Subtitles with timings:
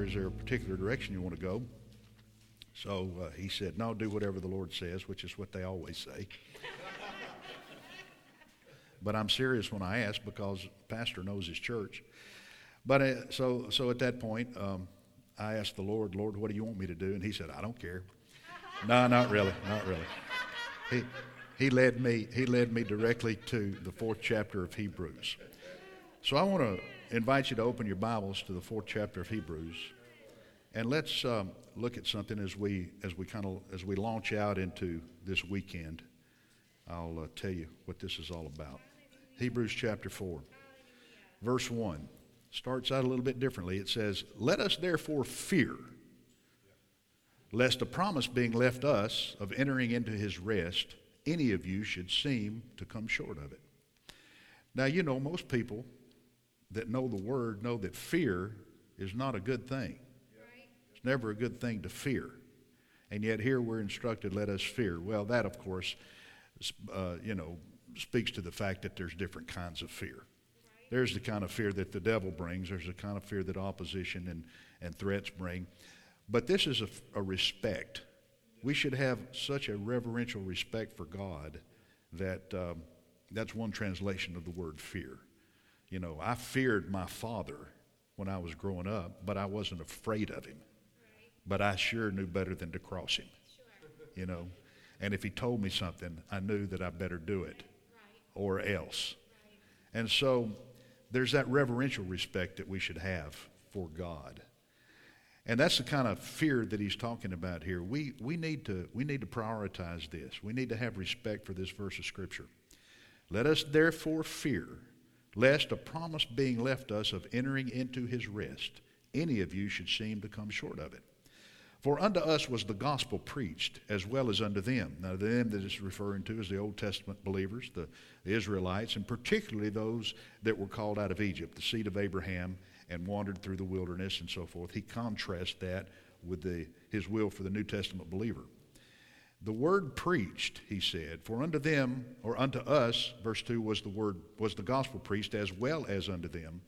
[0.00, 1.62] Pastor, is there a particular direction you want to go?
[2.74, 5.98] So uh, he said, no, do whatever the Lord says, which is what they always
[5.98, 6.26] say.
[9.02, 12.02] but I'm serious when I ask because the Pastor knows his church.
[12.86, 14.88] But uh, so, so at that point, um,
[15.38, 17.12] I asked the Lord, Lord, what do you want me to do?
[17.12, 18.02] And he said, I don't care.
[18.88, 20.06] no, not really, not really.
[20.90, 21.04] He,
[21.58, 25.36] he led me, he led me directly to the fourth chapter of Hebrews.
[26.22, 26.80] So I want to
[27.16, 29.76] invite you to open your Bibles to the fourth chapter of Hebrews,
[30.74, 34.32] and let's um, look at something as we as we kind of as we launch
[34.32, 36.02] out into this weekend.
[36.88, 38.80] I'll uh, tell you what this is all about.
[39.38, 40.42] Hebrews chapter four,
[41.42, 42.08] verse one
[42.50, 43.78] starts out a little bit differently.
[43.78, 45.76] It says, "Let us therefore fear."
[47.52, 50.94] lest a promise being left us of entering into his rest,
[51.26, 53.60] any of you should seem to come short of it.
[54.74, 55.84] Now, you know, most people
[56.70, 58.56] that know the word know that fear
[58.98, 59.98] is not a good thing.
[61.00, 62.28] It's never a good thing to fear.
[63.10, 65.00] And yet, here we're instructed, let us fear.
[65.00, 65.96] Well, that, of course,
[66.92, 67.56] uh, you know,
[67.96, 70.26] speaks to the fact that there's different kinds of fear.
[70.90, 73.56] There's the kind of fear that the devil brings, there's the kind of fear that
[73.56, 74.44] opposition and,
[74.82, 75.66] and threats bring.
[76.28, 78.02] But this is a, a respect.
[78.62, 81.60] We should have such a reverential respect for God
[82.12, 82.82] that um,
[83.30, 85.20] that's one translation of the word fear.
[85.88, 87.68] You know, I feared my father
[88.16, 90.58] when I was growing up, but I wasn't afraid of him.
[91.46, 93.26] But I sure knew better than to cross him.
[94.14, 94.48] You know,
[95.00, 97.62] and if he told me something, I knew that I better do it
[98.34, 99.16] or else.
[99.94, 100.50] And so
[101.10, 103.36] there's that reverential respect that we should have
[103.72, 104.42] for God.
[105.46, 107.82] And that's the kind of fear that he's talking about here.
[107.82, 110.42] We, we, need to, we need to prioritize this.
[110.42, 112.46] We need to have respect for this verse of Scripture.
[113.30, 114.66] Let us therefore fear,
[115.34, 118.80] lest a promise being left us of entering into his rest,
[119.14, 121.02] any of you should seem to come short of it.
[121.82, 124.96] For unto us was the gospel preached, as well as unto them.
[125.00, 127.88] Now, the them that is referring to is the Old Testament believers, the,
[128.24, 132.58] the Israelites, and particularly those that were called out of Egypt, the seed of Abraham,
[132.90, 134.72] and wandered through the wilderness and so forth.
[134.72, 135.88] He contrasts that
[136.22, 138.44] with the, his will for the New Testament believer.
[139.42, 143.88] The word preached, he said, for unto them or unto us, verse 2 was the
[143.88, 146.60] word was the gospel preached as well as unto them.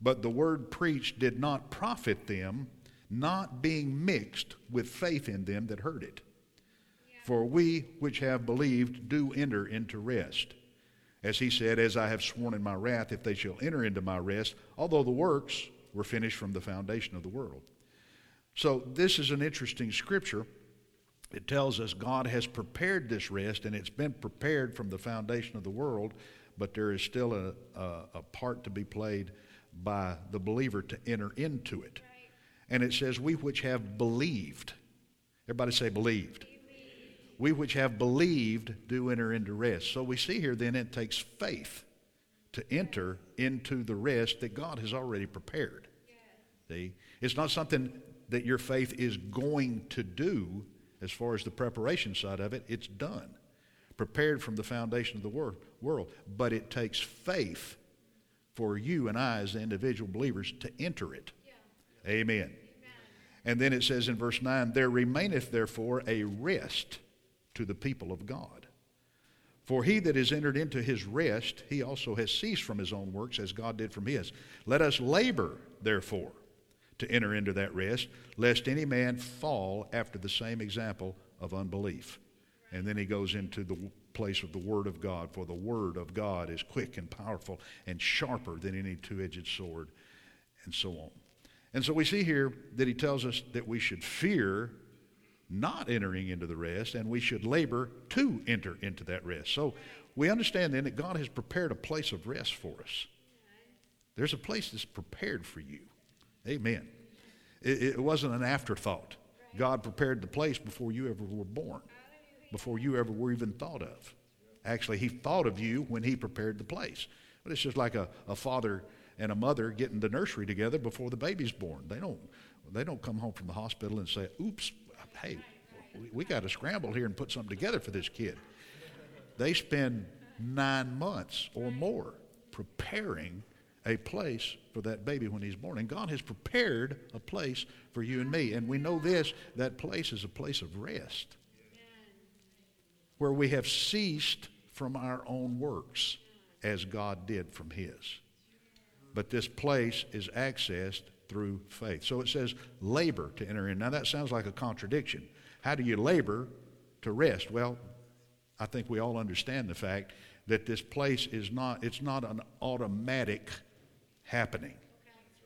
[0.00, 2.68] But the word preached did not profit them,
[3.10, 6.20] not being mixed with faith in them that heard it.
[7.24, 10.54] For we which have believed do enter into rest.
[11.22, 14.00] As he said, As I have sworn in my wrath, if they shall enter into
[14.00, 17.62] my rest, although the works were finished from the foundation of the world.
[18.54, 20.46] So, this is an interesting scripture.
[21.32, 25.56] It tells us God has prepared this rest, and it's been prepared from the foundation
[25.56, 26.14] of the world,
[26.58, 29.30] but there is still a, a, a part to be played
[29.82, 32.00] by the believer to enter into it.
[32.70, 34.72] And it says, We which have believed.
[35.48, 36.46] Everybody say, believed
[37.40, 39.94] we which have believed do enter into rest.
[39.94, 41.84] So we see here then it takes faith
[42.52, 45.88] to enter into the rest that God has already prepared.
[46.68, 46.92] See?
[47.22, 47.98] It's not something
[48.28, 50.66] that your faith is going to do
[51.00, 53.34] as far as the preparation side of it, it's done.
[53.96, 56.08] Prepared from the foundation of the wor- world.
[56.36, 57.76] But it takes faith
[58.54, 61.32] for you and I as individual believers to enter it.
[62.06, 62.36] Amen.
[62.36, 62.50] Amen.
[63.44, 66.98] And then it says in verse 9, There remaineth therefore a rest
[67.54, 68.66] to the people of God.
[69.64, 73.12] For he that is entered into his rest, he also has ceased from his own
[73.12, 74.32] works as God did from his.
[74.66, 76.32] Let us labor, therefore,
[76.98, 82.18] to enter into that rest, lest any man fall after the same example of unbelief.
[82.72, 83.78] And then he goes into the
[84.12, 87.60] place of the Word of God, for the Word of God is quick and powerful
[87.86, 89.90] and sharper than any two edged sword,
[90.64, 91.10] and so on.
[91.72, 94.70] And so we see here that he tells us that we should fear
[95.48, 99.52] not entering into the rest, and we should labor to enter into that rest.
[99.52, 99.74] So
[100.14, 103.06] we understand then that God has prepared a place of rest for us.
[104.16, 105.80] There's a place that's prepared for you.
[106.46, 106.86] Amen.
[107.62, 109.16] It, it wasn't an afterthought.
[109.56, 111.82] God prepared the place before you ever were born,
[112.52, 114.14] before you ever were even thought of.
[114.64, 117.08] Actually, He thought of you when He prepared the place.
[117.42, 118.84] But it's just like a, a father
[119.20, 121.84] and a mother getting the nursery together before the baby's born.
[121.86, 122.18] They don't,
[122.72, 124.72] they don't come home from the hospital and say, oops,
[125.20, 125.38] hey,
[125.94, 128.38] we, we got to scramble here and put something together for this kid.
[129.36, 130.06] They spend
[130.38, 132.14] nine months or more
[132.50, 133.42] preparing
[133.86, 135.78] a place for that baby when he's born.
[135.78, 138.54] And God has prepared a place for you and me.
[138.54, 141.36] And we know this that place is a place of rest
[143.18, 146.16] where we have ceased from our own works
[146.62, 148.20] as God did from his.
[149.14, 152.04] But this place is accessed through faith.
[152.04, 153.78] So it says labor to enter in.
[153.78, 155.28] Now that sounds like a contradiction.
[155.60, 156.48] How do you labor
[157.02, 157.50] to rest?
[157.50, 157.78] Well,
[158.58, 160.12] I think we all understand the fact
[160.46, 163.50] that this place is not it's not an automatic
[164.24, 164.74] happening.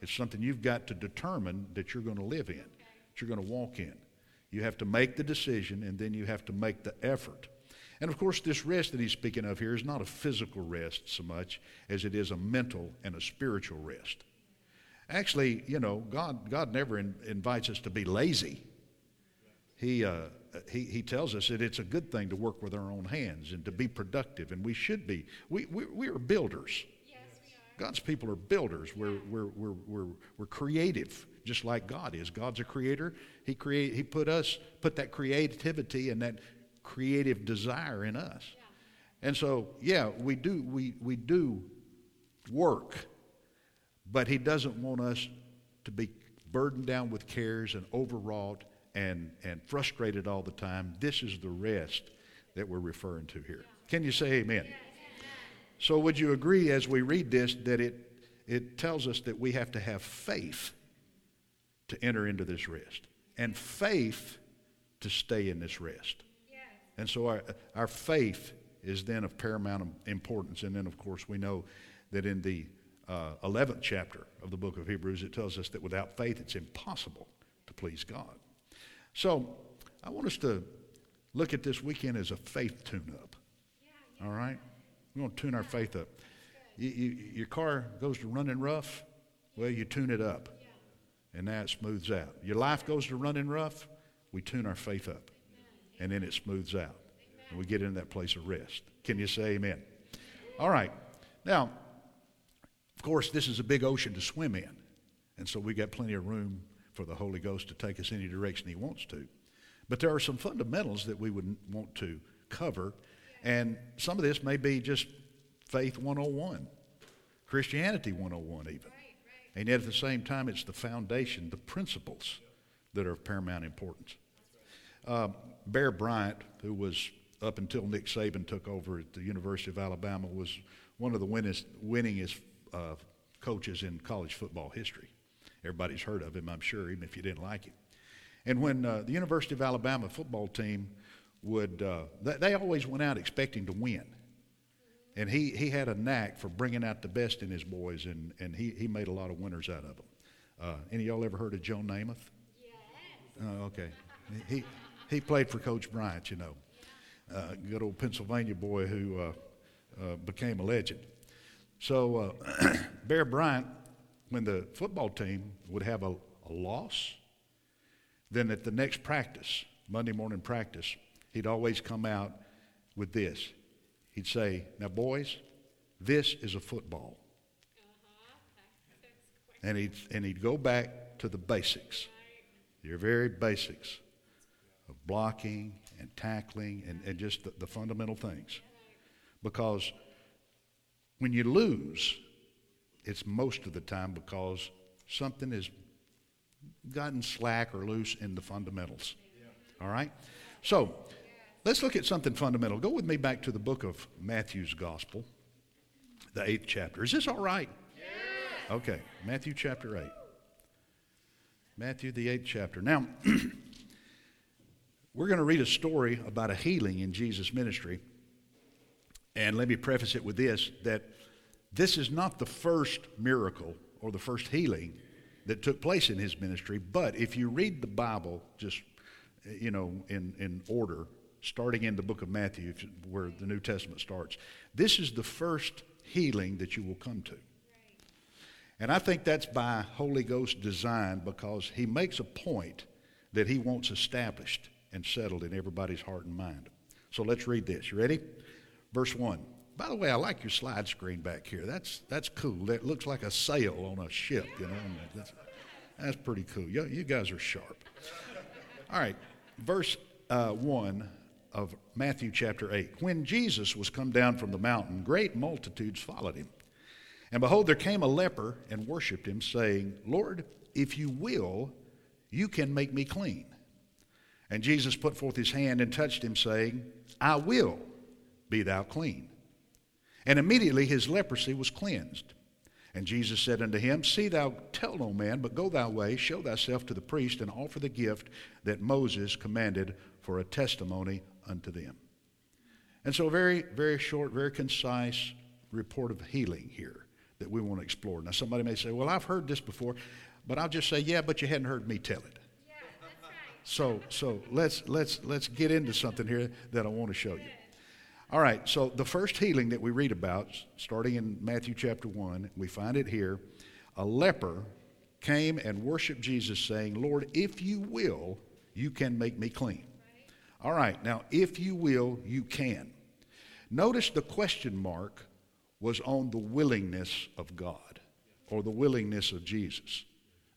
[0.01, 3.45] It's something you've got to determine that you're going to live in, that you're going
[3.45, 3.95] to walk in.
[4.51, 7.49] You have to make the decision and then you have to make the effort.
[8.01, 11.03] And of course, this rest that he's speaking of here is not a physical rest
[11.07, 14.25] so much as it is a mental and a spiritual rest.
[15.09, 18.63] Actually, you know, God, God never in, invites us to be lazy.
[19.77, 20.29] He, uh,
[20.71, 23.53] he, he tells us that it's a good thing to work with our own hands
[23.53, 25.27] and to be productive, and we should be.
[25.51, 26.85] We, we, we are builders.
[27.77, 28.97] God's people are builders.
[28.97, 30.07] We're, we're, we're, we're,
[30.39, 32.31] we're creative, just like God is.
[32.31, 33.15] God's a creator.
[33.45, 36.39] He, create, he put us, put that creativity and that
[36.85, 38.43] creative desire in us.
[38.55, 39.29] Yeah.
[39.29, 41.63] And so, yeah, we do, we, we do
[42.53, 43.09] work,
[44.13, 45.29] but He doesn't want us
[45.85, 46.09] to be
[46.53, 48.63] burdened down with cares and overwrought
[48.95, 50.95] and, and frustrated all the time.
[51.01, 52.03] This is the rest
[52.55, 53.65] that we're referring to here.
[53.89, 54.67] Can you say amen?
[55.79, 57.95] So, would you agree as we read this that it,
[58.47, 60.73] it tells us that we have to have faith
[61.89, 64.39] to enter into this rest and faith
[65.01, 66.24] to stay in this rest?
[66.97, 67.43] And so our,
[67.75, 68.53] our faith
[68.83, 70.63] is then of paramount importance.
[70.63, 71.65] And then, of course, we know
[72.13, 72.67] that in the
[73.09, 76.55] uh, 11th chapter of the book of Hebrews, it tells us that without faith, it's
[76.55, 77.27] impossible
[77.67, 78.39] to please God.
[79.15, 79.57] So
[80.03, 80.63] I want us to
[81.33, 83.37] look at this weekend as a faith tune up.
[84.25, 84.59] All right?
[85.15, 86.09] We're going to tune our faith up.
[86.77, 89.05] You, you, your car goes to running rough,
[89.57, 90.49] well, you tune it up.
[91.37, 92.37] And it smooths out.
[92.45, 93.89] Your life goes to running rough,
[94.31, 95.31] we tune our faith up
[96.01, 96.97] and then it smooths out.
[97.51, 98.83] And we get into that place of rest.
[99.03, 99.83] Can you say amen?
[100.59, 100.93] All right.
[101.45, 101.71] Now,
[102.97, 104.77] of course, this is a big ocean to swim in.
[105.39, 106.63] And so we've got plenty of room
[106.95, 109.27] for the Holy Ghost to take us any direction He wants to.
[109.89, 112.95] But there are some fundamentals that we would want to cover.
[113.43, 115.07] And some of this may be just
[115.69, 116.67] faith 101,
[117.47, 118.91] Christianity 101, even.
[119.57, 122.41] And yet at the same time, it's the foundation, the principles
[122.95, 124.17] that are of paramount importance.
[125.07, 125.29] Uh,
[125.67, 127.11] Bear Bryant, who was
[127.43, 130.59] up until Nick Saban took over at the University of Alabama, was
[130.99, 132.41] one of the winningest, winningest
[132.73, 132.95] uh,
[133.41, 135.09] coaches in college football history.
[135.65, 137.75] Everybody's heard of him, I'm sure, even if you didn't like him.
[138.47, 140.91] And when uh, the University of Alabama football team
[141.43, 144.05] would, uh, th- they always went out expecting to win.
[145.17, 148.33] And he, he had a knack for bringing out the best in his boys, and,
[148.41, 150.07] and he, he made a lot of winners out of them.
[150.61, 152.17] Uh, any of y'all ever heard of Joe Namath?
[152.63, 153.43] Yes.
[153.43, 153.89] Uh, okay.
[154.49, 154.65] He,
[155.15, 156.55] he played for Coach Bryant, you know.
[157.35, 159.33] Uh, good old Pennsylvania boy who uh,
[160.01, 161.01] uh, became a legend.
[161.79, 163.67] So uh, Bear Bryant,
[164.29, 167.15] when the football team would have a, a loss,
[168.31, 170.97] then at the next practice, Monday morning practice,
[171.31, 172.33] he'd always come out
[172.97, 173.53] with this.
[174.11, 175.37] He'd say, Now, boys,
[176.01, 177.17] this is a football.
[177.79, 179.09] Uh-huh.
[179.63, 182.07] And, he'd, and he'd go back to the basics,
[182.83, 183.99] your very basics
[184.89, 188.61] of blocking and tackling and, and just the, the fundamental things.
[189.43, 189.93] Because
[191.19, 192.17] when you lose,
[193.05, 194.71] it's most of the time because
[195.09, 195.69] something has
[196.93, 199.15] gotten slack or loose in the fundamentals.
[199.81, 200.11] All right?
[200.63, 200.95] So,
[201.65, 202.79] let's look at something fundamental.
[202.79, 205.25] Go with me back to the book of Matthew's Gospel,
[206.35, 207.05] the eighth chapter.
[207.05, 207.69] Is this all right?
[208.71, 210.05] Okay, Matthew chapter 8.
[211.77, 212.81] Matthew, the eighth chapter.
[212.81, 213.05] Now,
[215.15, 218.01] We're going to read a story about a healing in Jesus' ministry.
[219.37, 221.03] And let me preface it with this that
[221.73, 224.95] this is not the first miracle or the first healing
[225.47, 228.81] that took place in his ministry, but if you read the Bible just,
[229.45, 231.07] you know, in, in order,
[231.43, 232.73] starting in the book of Matthew,
[233.11, 234.37] where the New Testament starts,
[234.75, 237.35] this is the first healing that you will come to.
[238.81, 242.85] And I think that's by Holy Ghost design because he makes a point
[243.33, 246.71] that he wants established and settled in everybody's heart and mind.
[247.11, 247.91] So let's read this.
[247.93, 248.21] You ready?
[248.93, 249.39] Verse 1.
[249.77, 251.67] By the way, I like your slide screen back here.
[251.67, 252.65] That's, that's cool.
[252.67, 254.75] That looks like a sail on a ship, you know.
[255.15, 255.33] That's,
[255.99, 256.65] that's pretty cool.
[256.65, 257.85] You, you guys are sharp.
[258.93, 259.17] All right,
[259.59, 259.97] verse
[260.31, 261.09] uh, 1
[261.53, 262.91] of Matthew chapter 8.
[263.01, 266.49] When Jesus was come down from the mountain, great multitudes followed him.
[267.33, 270.45] And behold, there came a leper and worshipped him, saying, Lord,
[270.77, 271.73] if you will,
[272.31, 273.47] you can make me clean.
[274.51, 276.85] And Jesus put forth his hand and touched him, saying,
[277.21, 277.79] I will
[278.51, 279.29] be thou clean.
[280.27, 282.35] And immediately his leprosy was cleansed.
[282.95, 286.43] And Jesus said unto him, See thou tell no man, but go thy way, show
[286.43, 288.29] thyself to the priest, and offer the gift
[288.63, 291.97] that Moses commanded for a testimony unto them.
[293.05, 295.33] And so, very, very short, very concise
[295.73, 297.07] report of healing here
[297.41, 298.23] that we want to explore.
[298.23, 299.97] Now, somebody may say, Well, I've heard this before,
[300.47, 302.39] but I'll just say, Yeah, but you hadn't heard me tell it.
[303.65, 307.51] So, so let's, let's, let's get into something here that I want to show you.
[308.31, 312.51] All right, so the first healing that we read about, starting in Matthew chapter 1,
[312.57, 313.41] we find it here.
[313.97, 314.65] A leper
[315.21, 318.39] came and worshiped Jesus, saying, Lord, if you will,
[318.75, 319.87] you can make me clean.
[320.63, 322.93] All right, now, if you will, you can.
[323.71, 325.27] Notice the question mark
[325.81, 328.01] was on the willingness of God
[328.49, 330.05] or the willingness of Jesus.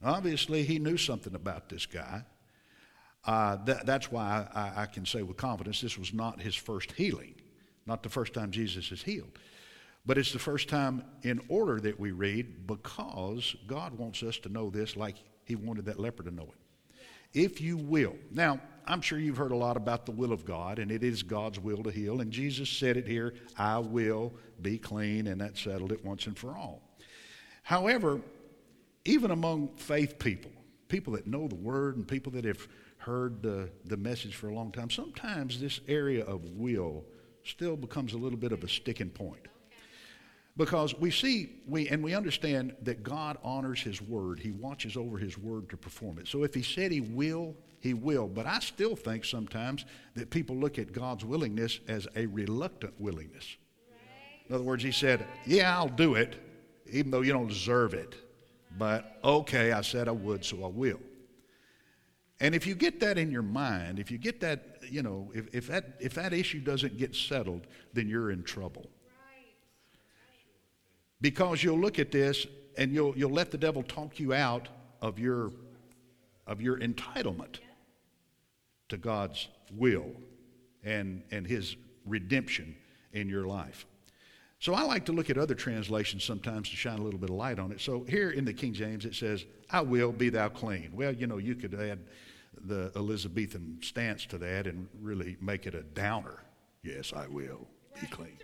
[0.02, 2.24] Obviously, he knew something about this guy.
[3.24, 6.92] Uh, that, that's why I, I can say with confidence this was not his first
[6.92, 7.34] healing,
[7.86, 9.38] not the first time Jesus is healed.
[10.06, 14.48] But it's the first time in order that we read because God wants us to
[14.48, 16.98] know this like he wanted that leper to know it.
[17.34, 18.16] If you will.
[18.30, 21.22] Now, I'm sure you've heard a lot about the will of God, and it is
[21.22, 22.22] God's will to heal.
[22.22, 24.32] And Jesus said it here I will
[24.62, 26.80] be clean, and that settled it once and for all.
[27.62, 28.22] However,
[29.04, 30.50] even among faith people,
[30.88, 32.66] people that know the word and people that have
[32.98, 37.04] heard the, the message for a long time, sometimes this area of will
[37.44, 39.48] still becomes a little bit of a sticking point.
[40.56, 44.40] Because we see, we, and we understand that God honors His word.
[44.40, 46.26] He watches over His word to perform it.
[46.26, 48.26] So if He said He will, He will.
[48.26, 49.84] But I still think sometimes
[50.16, 53.56] that people look at God's willingness as a reluctant willingness.
[54.48, 56.34] In other words, He said, Yeah, I'll do it,
[56.90, 58.16] even though you don't deserve it.
[58.76, 61.00] But okay, I said I would, so I will.
[62.40, 65.52] And if you get that in your mind, if you get that, you know, if,
[65.52, 68.86] if, that, if that issue doesn't get settled, then you're in trouble.
[71.20, 74.68] Because you'll look at this and you'll, you'll let the devil talk you out
[75.02, 75.50] of your,
[76.46, 77.56] of your entitlement
[78.88, 80.12] to God's will
[80.84, 81.74] and, and his
[82.06, 82.76] redemption
[83.12, 83.84] in your life.
[84.60, 87.36] So I like to look at other translations sometimes to shine a little bit of
[87.36, 87.80] light on it.
[87.80, 90.90] So here in the King James it says, I will be thou clean.
[90.94, 92.00] Well, you know, you could add
[92.64, 96.42] the Elizabethan stance to that and really make it a downer.
[96.82, 97.66] Yes, I will
[98.00, 98.38] be clean.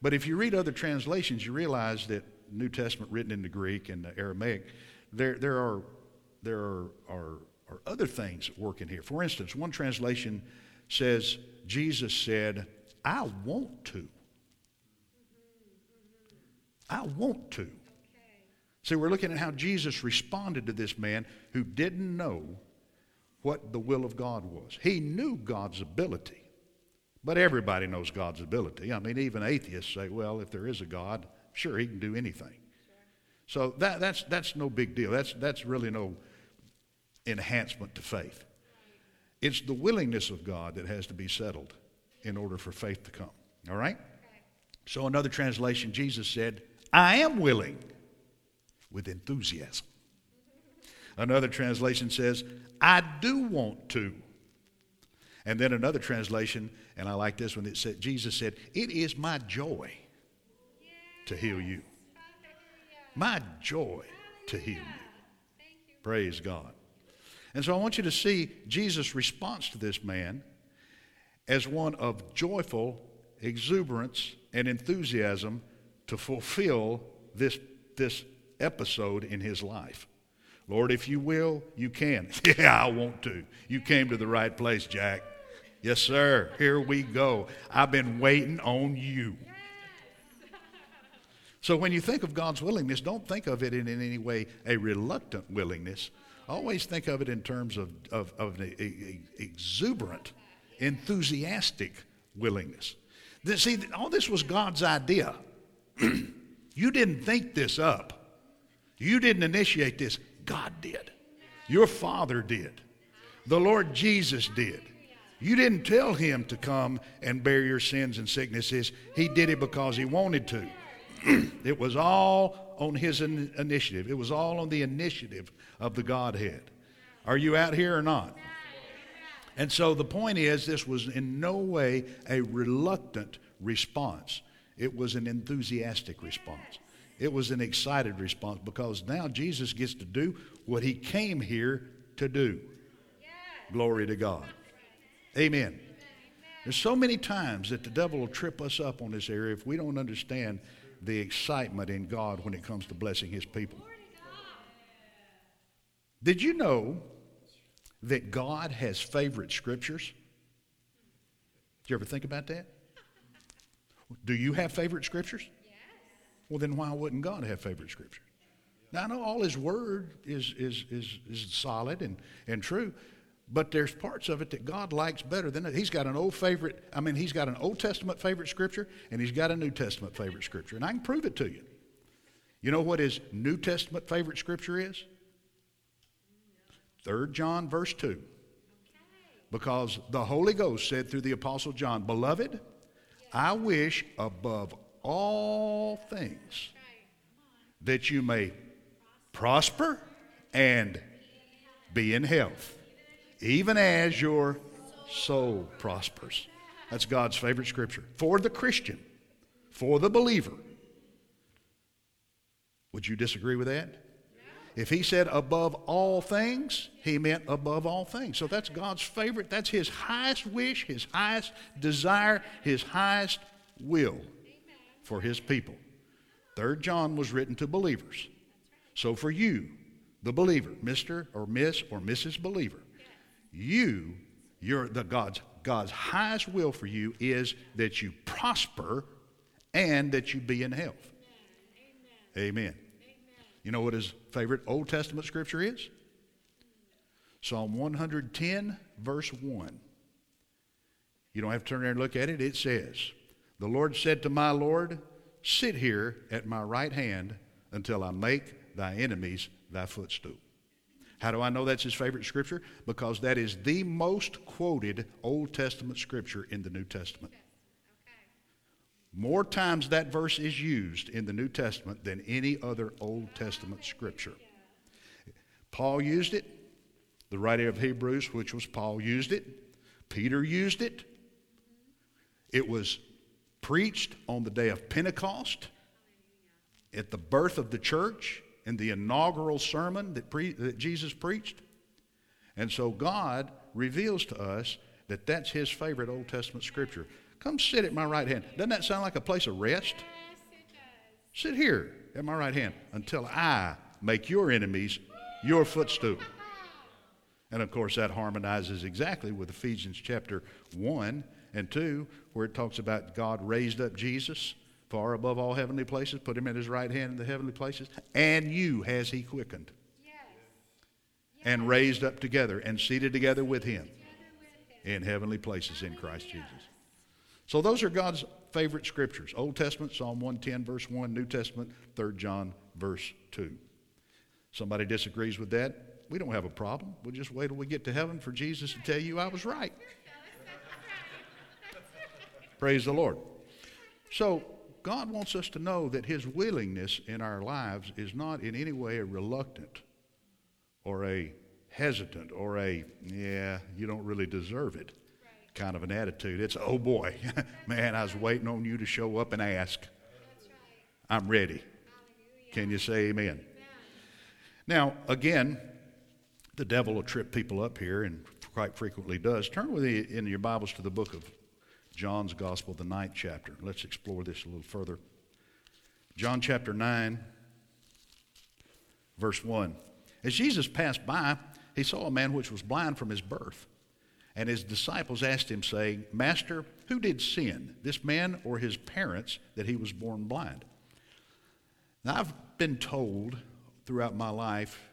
[0.00, 3.88] But if you read other translations, you realize that New Testament written in the Greek
[3.88, 4.66] and the Aramaic,
[5.12, 5.82] there, there, are,
[6.42, 7.38] there are, are,
[7.68, 9.02] are other things at work in here.
[9.02, 10.42] For instance, one translation
[10.88, 12.66] says, Jesus said,
[13.04, 14.08] I want to.
[16.88, 17.68] I want to.
[18.84, 22.42] See, we're looking at how Jesus responded to this man who didn't know
[23.48, 24.78] what the will of God was.
[24.82, 26.42] He knew God's ability,
[27.24, 28.92] but everybody knows God's ability.
[28.92, 31.24] I mean, even atheists say, well, if there is a God,
[31.54, 32.58] sure, he can do anything.
[33.46, 35.10] So that, that's, that's no big deal.
[35.10, 36.14] That's, that's really no
[37.26, 38.44] enhancement to faith.
[39.40, 41.72] It's the willingness of God that has to be settled
[42.24, 43.30] in order for faith to come.
[43.70, 43.96] All right?
[44.84, 46.60] So, another translation, Jesus said,
[46.92, 47.78] I am willing
[48.92, 49.86] with enthusiasm.
[51.18, 52.44] Another translation says,
[52.80, 54.14] I do want to.
[55.44, 59.16] And then another translation, and I like this one, it said, Jesus said, It is
[59.16, 59.92] my joy
[61.26, 61.82] to heal you.
[63.14, 64.04] My joy
[64.46, 65.66] to heal you.
[66.02, 66.72] Praise God.
[67.54, 70.44] And so I want you to see Jesus' response to this man
[71.48, 73.00] as one of joyful
[73.40, 75.62] exuberance and enthusiasm
[76.06, 77.02] to fulfill
[77.34, 77.58] this,
[77.96, 78.24] this
[78.60, 80.06] episode in his life.
[80.68, 82.28] Lord, if you will, you can.
[82.58, 83.44] yeah, I want to.
[83.68, 85.22] You came to the right place, Jack.
[85.82, 86.50] Yes, sir.
[86.58, 87.46] Here we go.
[87.70, 89.36] I've been waiting on you.
[91.60, 94.46] So when you think of God's willingness, don't think of it in, in any way
[94.66, 96.10] a reluctant willingness.
[96.48, 100.32] Always think of it in terms of, of, of an exuberant,
[100.78, 101.92] enthusiastic
[102.34, 102.96] willingness.
[103.56, 105.34] See, all this was God's idea.
[106.74, 108.14] you didn't think this up.
[108.96, 110.18] You didn't initiate this.
[110.48, 111.10] God did.
[111.68, 112.80] Your Father did.
[113.46, 114.80] The Lord Jesus did.
[115.40, 118.90] You didn't tell him to come and bear your sins and sicknesses.
[119.14, 120.66] He did it because he wanted to.
[121.64, 124.10] it was all on his in- initiative.
[124.10, 126.62] It was all on the initiative of the Godhead.
[127.26, 128.36] Are you out here or not?
[129.58, 134.40] And so the point is, this was in no way a reluctant response.
[134.78, 136.78] It was an enthusiastic response.
[137.18, 141.90] It was an excited response because now Jesus gets to do what he came here
[142.16, 142.60] to do.
[143.72, 144.44] Glory to God.
[145.36, 145.78] Amen.
[146.64, 149.66] There's so many times that the devil will trip us up on this area if
[149.66, 150.60] we don't understand
[151.02, 153.78] the excitement in God when it comes to blessing his people.
[156.22, 157.00] Did you know
[158.02, 160.12] that God has favorite scriptures?
[161.82, 162.66] Did you ever think about that?
[164.24, 165.48] Do you have favorite scriptures?
[166.48, 168.24] Well, then why wouldn't God have favorite scriptures?
[168.92, 172.92] Now, I know all His Word is, is, is, is solid and, and true,
[173.50, 175.74] but there's parts of it that God likes better than it.
[175.74, 179.20] He's got an old favorite, I mean, He's got an Old Testament favorite scripture, and
[179.20, 181.62] He's got a New Testament favorite scripture, and I can prove it to you.
[182.62, 185.04] You know what His New Testament favorite scripture is?
[187.04, 188.20] 3 John, verse 2.
[189.50, 192.60] Because the Holy Ghost said through the Apostle John, Beloved,
[193.32, 194.74] I wish above
[195.08, 196.68] all things
[197.80, 198.52] that you may
[199.32, 199.98] prosper
[200.52, 201.00] and
[201.94, 202.76] be in health,
[203.40, 204.58] even as your
[205.08, 206.46] soul prospers.
[206.90, 208.04] That's God's favorite scripture.
[208.16, 208.98] For the Christian,
[209.70, 210.52] for the believer.
[212.92, 213.88] Would you disagree with that?
[214.76, 218.36] If he said above all things, he meant above all things.
[218.36, 219.48] So that's God's favorite.
[219.48, 223.38] That's his highest wish, his highest desire, his highest
[223.80, 224.18] will
[225.08, 225.74] for his people.
[226.54, 228.28] Third John was written to believers.
[228.94, 229.70] So for you,
[230.22, 231.28] the believer, Mr.
[231.32, 232.40] or Miss or Mrs.
[232.40, 232.82] Believer,
[233.50, 234.14] you,
[234.60, 239.04] your the God's God's highest will for you is that you prosper
[239.72, 241.10] and that you be in health.
[242.36, 242.48] Amen.
[242.48, 242.74] Amen.
[243.64, 245.88] You know what his favorite Old Testament scripture is?
[247.40, 249.80] Psalm 110, verse 1.
[251.32, 252.40] You don't have to turn there and look at it.
[252.40, 253.12] It says,
[253.60, 254.98] The Lord said to my Lord,
[255.42, 257.34] Sit here at my right hand
[257.72, 260.36] until I make thy enemies thy footstool.
[261.20, 262.62] How do I know that's his favorite scripture?
[262.86, 267.34] Because that is the most quoted Old Testament scripture in the New Testament.
[269.12, 273.84] More times that verse is used in the New Testament than any other Old Testament
[273.84, 274.34] scripture.
[275.72, 276.44] Paul used it.
[277.30, 279.44] The writer of Hebrews, which was Paul, used it.
[280.08, 281.04] Peter used it.
[282.52, 283.00] It was
[283.68, 285.68] preached on the day of Pentecost
[286.94, 291.60] at the birth of the church in the inaugural sermon that, pre- that Jesus preached.
[292.56, 294.78] And so God reveals to us
[295.08, 297.06] that that's his favorite Old Testament scripture.
[297.40, 298.44] Come sit at my right hand.
[298.56, 299.96] Doesn't that sound like a place of rest?
[299.98, 301.38] Yes, it does.
[301.38, 304.98] Sit here at my right hand until I make your enemies
[305.44, 306.16] your footstool.
[307.50, 310.42] And of course, that harmonizes exactly with Ephesians chapter
[310.76, 314.54] 1 and 2, where it talks about God raised up Jesus
[314.90, 317.88] far above all heavenly places, put him at his right hand in the heavenly places,
[318.14, 319.70] and you has he quickened
[320.02, 320.14] Yes.
[321.44, 323.98] and raised up together and seated together with him Together
[324.40, 324.96] with him.
[324.96, 326.68] in heavenly places in Christ Jesus.
[327.46, 332.14] So those are God's favorite scriptures Old Testament, Psalm 110, verse 1, New Testament, 3
[332.16, 333.50] John, verse 2.
[334.52, 335.84] Somebody disagrees with that?
[336.10, 336.94] We don't have a problem.
[337.04, 339.44] We'll just wait till we get to heaven for Jesus to tell you I was
[339.44, 339.72] right.
[342.58, 343.18] Praise the Lord.
[344.10, 344.42] So,
[344.82, 348.72] God wants us to know that His willingness in our lives is not in any
[348.72, 349.82] way a reluctant
[350.84, 351.32] or a
[351.68, 354.92] hesitant or a, yeah, you don't really deserve it
[355.58, 356.40] kind of an attitude.
[356.40, 357.16] It's, oh boy,
[357.66, 359.80] man, I was waiting on you to show up and ask.
[359.80, 359.88] Right.
[361.10, 361.60] I'm ready.
[361.60, 362.52] Hallelujah.
[362.52, 363.44] Can you say amen?
[364.68, 365.58] Now, again,
[366.56, 369.48] the devil will trip people up here and quite frequently does.
[369.48, 371.24] Turn with me in your Bibles to the book of
[371.98, 373.54] John's Gospel, the ninth chapter.
[373.60, 375.00] Let's explore this a little further.
[376.14, 377.18] John chapter 9,
[379.18, 379.74] verse 1.
[380.22, 381.36] As Jesus passed by,
[381.74, 383.66] he saw a man which was blind from his birth.
[384.36, 389.40] And his disciples asked him, saying, Master, who did sin, this man or his parents,
[389.56, 390.64] that he was born blind?
[392.04, 393.38] Now, I've been told
[393.86, 394.88] throughout my life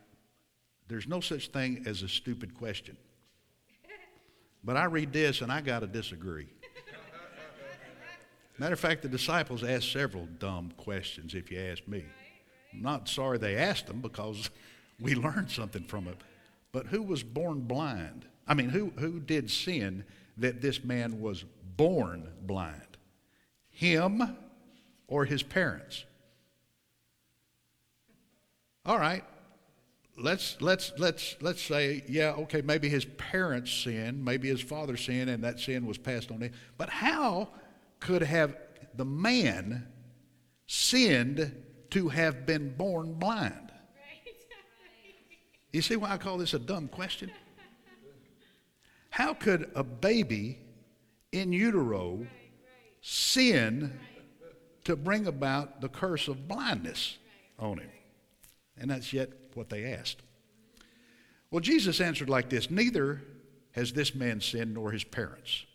[0.88, 2.98] there's no such thing as a stupid question.
[4.63, 6.48] But I read this and I got to disagree.
[8.58, 12.06] Matter of fact, the disciples asked several dumb questions, if you ask me.
[12.74, 14.50] I'm not sorry they asked them because
[15.00, 16.18] we learned something from it.
[16.72, 18.26] But who was born blind?
[18.48, 20.06] I mean, who, who did sin
[20.38, 21.44] that this man was
[21.78, 22.82] born blind?
[23.70, 24.38] Him
[25.08, 26.06] or his parents?
[28.86, 29.24] All right.
[30.18, 35.30] Let's let's let's let's say yeah okay maybe his parents sinned maybe his father sinned
[35.30, 37.50] and that sin was passed on him but how
[38.06, 38.56] could have
[38.94, 39.88] the man
[40.68, 41.52] sinned
[41.89, 43.72] to have been born blind.
[45.74, 47.32] You see why I call this a dumb question?
[49.10, 50.60] How could a baby
[51.32, 52.28] in utero
[53.02, 54.00] sin
[54.84, 57.18] to bring about the curse of blindness
[57.58, 57.89] on him?
[58.78, 60.22] And that's yet what they asked.
[61.50, 63.24] Well, Jesus answered like this Neither
[63.72, 65.65] has this man sinned nor his parents,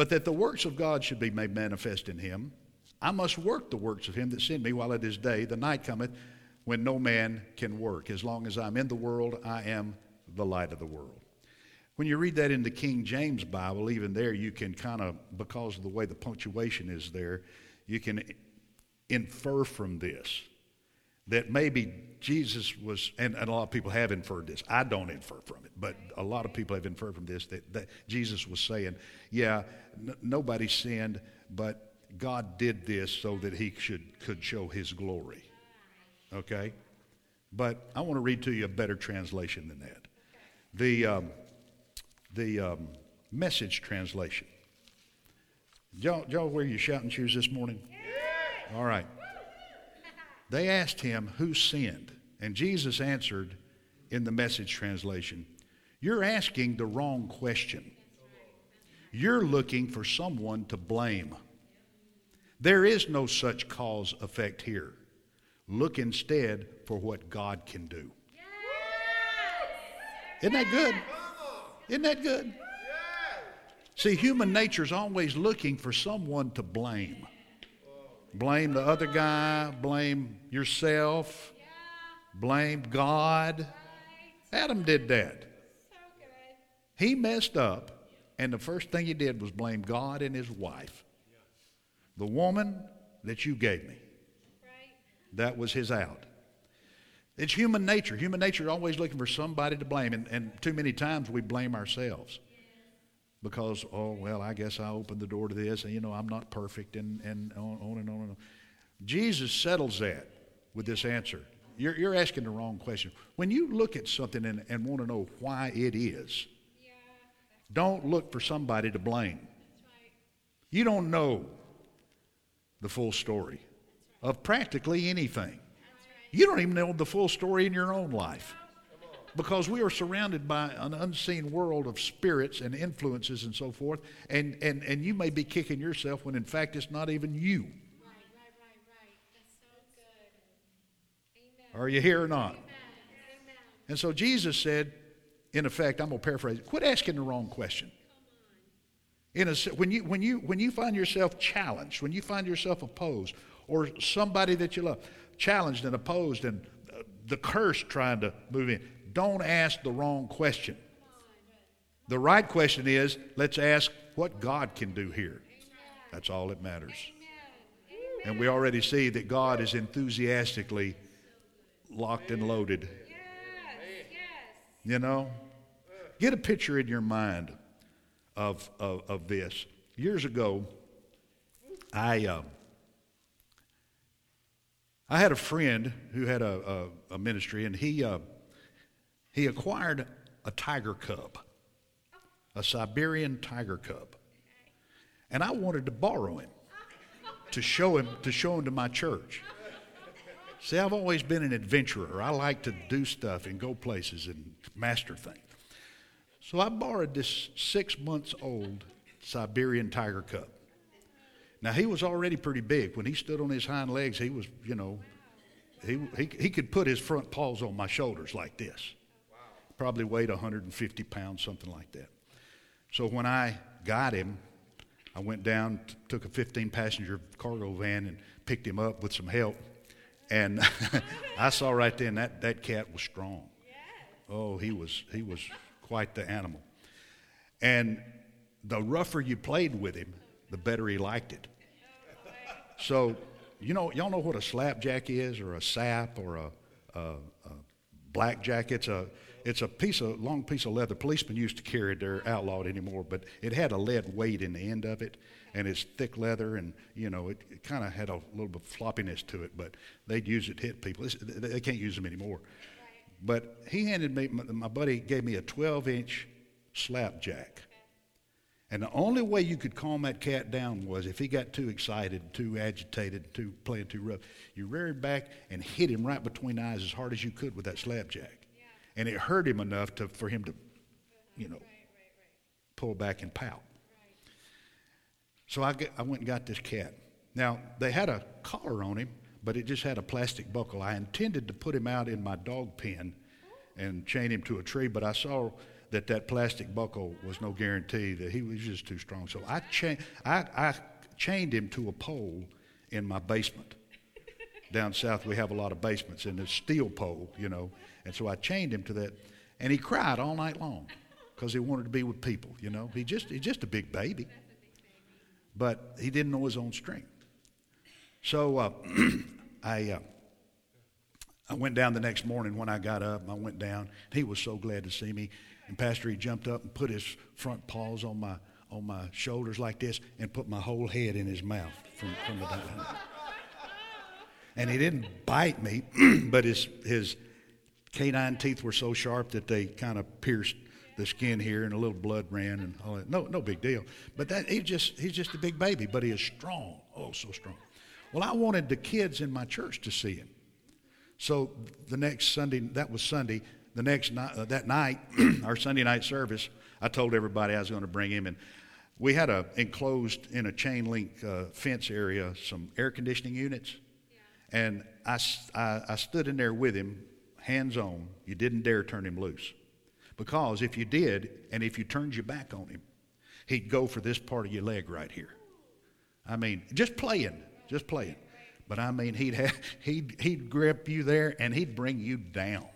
[0.00, 2.52] but that the works of God should be made manifest in him.
[3.02, 5.44] I must work the works of him that sent me while it is day.
[5.44, 6.10] The night cometh
[6.64, 8.08] when no man can work.
[8.08, 9.94] As long as I'm in the world, I am
[10.36, 11.20] the light of the world.
[11.96, 15.16] When you read that in the King James Bible, even there, you can kind of,
[15.36, 17.42] because of the way the punctuation is there,
[17.86, 18.22] you can
[19.10, 20.40] infer from this
[21.30, 24.62] that maybe Jesus was, and, and, a lot of people have inferred this.
[24.68, 27.72] I don't infer from it, but a lot of people have inferred from this that,
[27.72, 28.96] that Jesus was saying,
[29.30, 29.62] yeah,
[29.96, 35.44] n- nobody sinned, but God did this so that he should, could show his glory.
[36.32, 36.72] Okay?
[37.52, 40.06] But I want to read to you a better translation than that.
[40.74, 41.30] The, um,
[42.32, 42.88] the um,
[43.32, 44.46] message translation.
[45.92, 47.80] Y'all, y'all wear your shouting shoes this morning?
[48.74, 49.06] All right.
[50.50, 52.12] They asked him, Who sinned?
[52.40, 53.56] And Jesus answered
[54.10, 55.46] in the message translation,
[56.00, 57.92] You're asking the wrong question.
[59.12, 61.34] You're looking for someone to blame.
[62.60, 64.94] There is no such cause effect here.
[65.66, 68.10] Look instead for what God can do.
[70.42, 70.94] Isn't that good?
[71.88, 72.54] Isn't that good?
[73.96, 77.26] See, human nature is always looking for someone to blame.
[78.32, 81.52] Blame the other guy, blame yourself,
[82.34, 83.66] blame God.
[84.52, 85.44] Adam did that.
[86.96, 87.99] He messed up,
[88.40, 91.04] and the first thing he did was blame God and his wife.
[92.16, 92.82] The woman
[93.22, 93.96] that you gave me.
[95.34, 96.24] That was his out.
[97.36, 98.16] It's human nature.
[98.16, 101.42] Human nature is always looking for somebody to blame, and, and too many times we
[101.42, 102.40] blame ourselves
[103.42, 106.28] because, oh, well, I guess I opened the door to this, and you know, I'm
[106.28, 108.36] not perfect, and, and on, on and on and on.
[109.04, 110.28] Jesus settles that
[110.74, 111.42] with this answer.
[111.76, 113.12] You're, you're asking the wrong question.
[113.36, 116.46] When you look at something and, and want to know why it is.
[117.72, 119.46] Don't look for somebody to blame.
[120.70, 121.46] You don't know
[122.80, 123.60] the full story
[124.22, 125.58] of practically anything.
[126.30, 128.54] You don't even know the full story in your own life
[129.36, 134.00] because we are surrounded by an unseen world of spirits and influences and so forth,
[134.28, 137.62] and, and, and you may be kicking yourself when in fact it's not even you.
[137.62, 137.70] Right,
[138.34, 138.78] right, right,
[139.34, 139.42] right.
[141.72, 142.52] So Are you here or not?
[142.52, 142.60] Amen.
[143.88, 144.92] And so Jesus said,
[145.52, 147.90] in effect, I'm going to paraphrase, quit asking the wrong question.
[149.34, 152.82] In a, when, you, when, you, when you find yourself challenged, when you find yourself
[152.82, 153.34] opposed,
[153.68, 154.98] or somebody that you love
[155.38, 158.80] challenged and opposed, and uh, the curse trying to move in,
[159.12, 160.76] don't ask the wrong question.
[162.08, 165.42] The right question is let's ask what God can do here.
[166.12, 166.96] That's all that matters.
[168.24, 170.96] And we already see that God is enthusiastically
[171.88, 172.88] locked and loaded.
[174.84, 175.30] You know?
[176.18, 177.52] Get a picture in your mind
[178.36, 179.66] of, of, of this.
[179.96, 180.66] Years ago,
[181.92, 182.42] I, uh,
[185.08, 188.18] I had a friend who had a, a, a ministry, and he, uh,
[189.32, 190.06] he acquired
[190.44, 191.38] a tiger cub,
[192.54, 194.16] a Siberian tiger cub.
[195.30, 196.50] And I wanted to borrow him
[197.52, 199.42] to show him to show him to my church.
[200.62, 202.22] See, I've always been an adventurer.
[202.22, 205.38] I like to do stuff and go places and master things.
[206.40, 208.84] So I borrowed this six months old
[209.22, 210.48] Siberian tiger cub.
[211.62, 212.96] Now he was already pretty big.
[212.96, 214.98] When he stood on his hind legs, he was, you know,
[215.84, 218.94] he, he, he could put his front paws on my shoulders like this
[219.80, 222.10] probably weighed 150 pounds, something like that.
[222.92, 224.36] So when I got him,
[225.16, 229.14] I went down, t- took a 15 passenger cargo van, and picked him up with
[229.14, 229.56] some help.
[230.30, 230.60] And
[231.38, 233.48] I saw right then that that cat was strong.
[234.28, 235.40] Oh, he was he was
[235.82, 236.60] quite the animal.
[237.60, 238.00] And
[238.64, 240.14] the rougher you played with him,
[240.50, 241.46] the better he liked it.
[242.78, 243.16] So,
[243.60, 246.50] you know, y'all know what a slapjack is, or a sap, or a,
[246.94, 247.52] a, a
[248.12, 248.72] blackjack.
[248.72, 249.06] It's a
[249.44, 250.94] it's a piece of long piece of leather.
[250.94, 253.04] Policemen used to carry it; they're outlawed anymore.
[253.04, 255.16] But it had a lead weight in the end of it,
[255.54, 258.62] and it's thick leather, and you know it, it kind of had a little bit
[258.62, 259.56] of floppiness to it.
[259.56, 261.04] But they'd use it to hit people.
[261.04, 262.40] It's, they can't use them anymore.
[263.22, 266.26] But he handed me my, my buddy gave me a 12-inch
[266.74, 267.62] slapjack.
[268.72, 271.68] And the only way you could calm that cat down was if he got too
[271.68, 274.20] excited, too agitated, too playing too rough.
[274.54, 277.56] You reared back and hit him right between the eyes as hard as you could
[277.56, 278.46] with that slapjack.
[278.56, 278.62] Yeah.
[278.96, 280.54] And it hurt him enough to, for him to,
[281.36, 282.76] you know, right, right, right.
[282.76, 283.62] pull back and pout.
[285.50, 286.94] So I, get, I went and got this cat.
[287.34, 289.08] Now, they had a collar on him,
[289.42, 290.80] but it just had a plastic buckle.
[290.80, 293.12] I intended to put him out in my dog pen
[293.76, 295.50] and chain him to a tree, but I saw
[295.90, 299.26] that that plastic buckle was no guarantee that he was just too strong.
[299.26, 300.74] So I, cha- I, I
[301.16, 302.44] chained him to a pole
[302.92, 303.74] in my basement.
[304.70, 307.72] Down south, we have a lot of basements, and a steel pole, you know.
[308.04, 309.18] And so I chained him to that,
[309.58, 310.86] and he cried all night long
[311.34, 312.88] because he wanted to be with people, you know.
[312.94, 314.28] He just, he's just a big baby.
[315.56, 317.08] But he didn't know his own strength.
[318.22, 318.70] So uh,
[319.62, 319.98] I, uh,
[321.48, 323.28] I went down the next morning when I got up.
[323.28, 323.88] I went down.
[324.12, 325.30] He was so glad to see me.
[325.66, 328.36] And Pastor, he jumped up and put his front paws on my
[328.70, 332.38] on my shoulders like this and put my whole head in his mouth from, from
[332.38, 332.46] the.
[334.56, 335.82] And he didn't bite me,
[336.24, 337.16] but his his
[337.92, 340.54] canine teeth were so sharp that they kind of pierced
[341.00, 343.08] the skin here and a little blood ran and all that.
[343.08, 343.84] No, no big deal.
[344.16, 346.76] But that he's just he's just a big baby, but he is strong.
[346.94, 347.56] Oh, so strong.
[348.12, 350.28] Well, I wanted the kids in my church to see him.
[351.18, 351.50] So
[351.88, 353.42] the next Sunday, that was Sunday,
[353.74, 354.98] the next night, uh, that night,
[355.44, 356.48] our Sunday night service,
[356.80, 358.26] I told everybody I was going to bring him.
[358.26, 358.36] And
[358.98, 363.76] we had a enclosed in a chain link uh, fence area some air conditioning units.
[364.10, 364.60] Yeah.
[364.60, 365.18] And I,
[365.54, 367.02] I, I stood in there with him,
[367.40, 368.08] hands on.
[368.26, 369.52] You didn't dare turn him loose.
[370.20, 372.82] Because if you did, and if you turned your back on him,
[373.46, 375.30] he'd go for this part of your leg right here.
[376.28, 378.16] I mean, just playing, just playing.
[378.68, 382.68] But I mean, he'd, have, he'd, he'd grip you there and he'd bring you down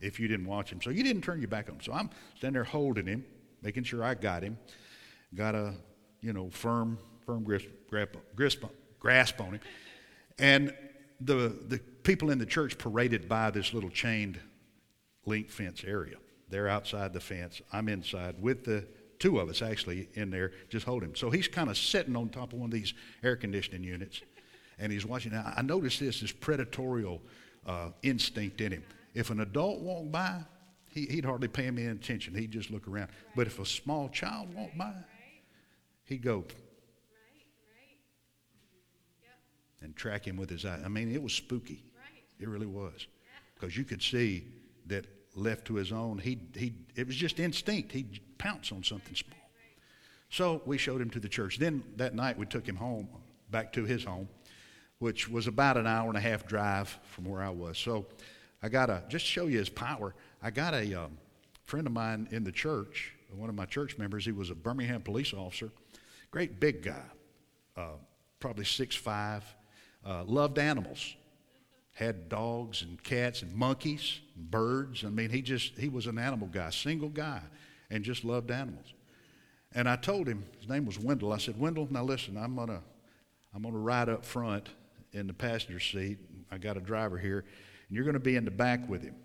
[0.00, 0.80] if you didn't watch him.
[0.80, 1.80] So you didn't turn your back on him.
[1.80, 3.24] So I'm standing there holding him,
[3.62, 4.56] making sure I got him,
[5.34, 5.74] got a
[6.20, 8.64] you know firm firm grasp, grasp,
[9.00, 9.60] grasp on him,
[10.38, 10.72] and
[11.20, 14.38] the the people in the church paraded by this little chained
[15.26, 16.14] link fence area.
[16.50, 17.62] They're outside the fence.
[17.72, 18.86] I'm inside with the
[19.18, 21.16] two of us actually in there just holding him.
[21.16, 24.22] So he's kind of sitting on top of one of these air conditioning units,
[24.78, 25.32] and he's watching.
[25.32, 27.20] Now I noticed this this predatorial
[27.66, 28.84] uh, instinct in him.
[29.14, 30.40] If an adult walked by,
[30.88, 32.34] he, would hardly pay him any attention.
[32.34, 33.10] He'd just look around.
[33.36, 34.92] But if a small child walked by,
[36.04, 36.44] he'd go
[39.82, 40.80] and track him with his eye.
[40.84, 41.84] I mean, it was spooky.
[42.38, 43.06] It really was.
[43.54, 44.44] Because you could see
[44.86, 47.92] that left to his own, he he it was just instinct.
[47.92, 49.36] He'd pounce on something small.
[50.30, 51.58] So we showed him to the church.
[51.58, 53.08] Then that night we took him home,
[53.50, 54.28] back to his home,
[54.98, 57.78] which was about an hour and a half drive from where I was.
[57.78, 58.06] So
[58.62, 61.18] I got a, just show you his power, I got a um,
[61.64, 65.02] friend of mine in the church, one of my church members, he was a Birmingham
[65.02, 65.70] police officer,
[66.30, 67.02] great big guy,
[67.76, 67.96] uh,
[68.38, 69.42] probably six five,
[70.06, 71.16] uh, loved animals,
[71.92, 75.04] had dogs and cats and monkeys and birds.
[75.04, 77.42] I mean, he just, he was an animal guy, single guy,
[77.90, 78.94] and just loved animals.
[79.74, 81.32] And I told him, his name was Wendell.
[81.32, 82.82] I said, Wendell, now listen, I'm gonna,
[83.54, 84.68] I'm gonna ride up front
[85.12, 86.18] in the passenger seat.
[86.50, 87.44] I got a driver here
[87.90, 89.16] and you're going to be in the back with him.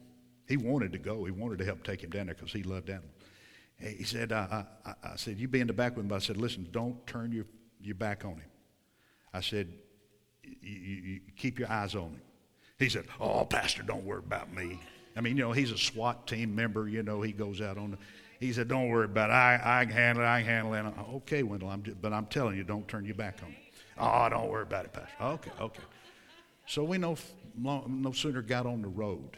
[0.47, 1.23] He wanted to go.
[1.23, 3.12] He wanted to help take him down there because he loved animals.
[3.78, 6.13] He said, I, I, I, said, you be in the back with him.
[6.13, 7.45] I said, listen, don't turn your,
[7.80, 8.49] your back on him.
[9.34, 9.71] I said,
[11.38, 12.21] keep your eyes on him.
[12.78, 14.80] He said, oh, Pastor, don't worry about me.
[15.16, 16.88] I mean, you know, he's a SWAT team member.
[16.90, 17.98] You know, he goes out on the,
[18.40, 19.34] he said, don't worry about it.
[19.34, 20.28] I, I can handle it.
[20.28, 20.94] I can handle it.
[21.16, 23.56] okay, Wendell, I'm, but I'm telling you, don't turn your back on him.
[23.98, 25.16] Oh, don't worry about it, Pastor.
[25.22, 25.84] Okay, okay.
[26.68, 27.16] So we no,
[27.58, 29.38] no sooner got on the road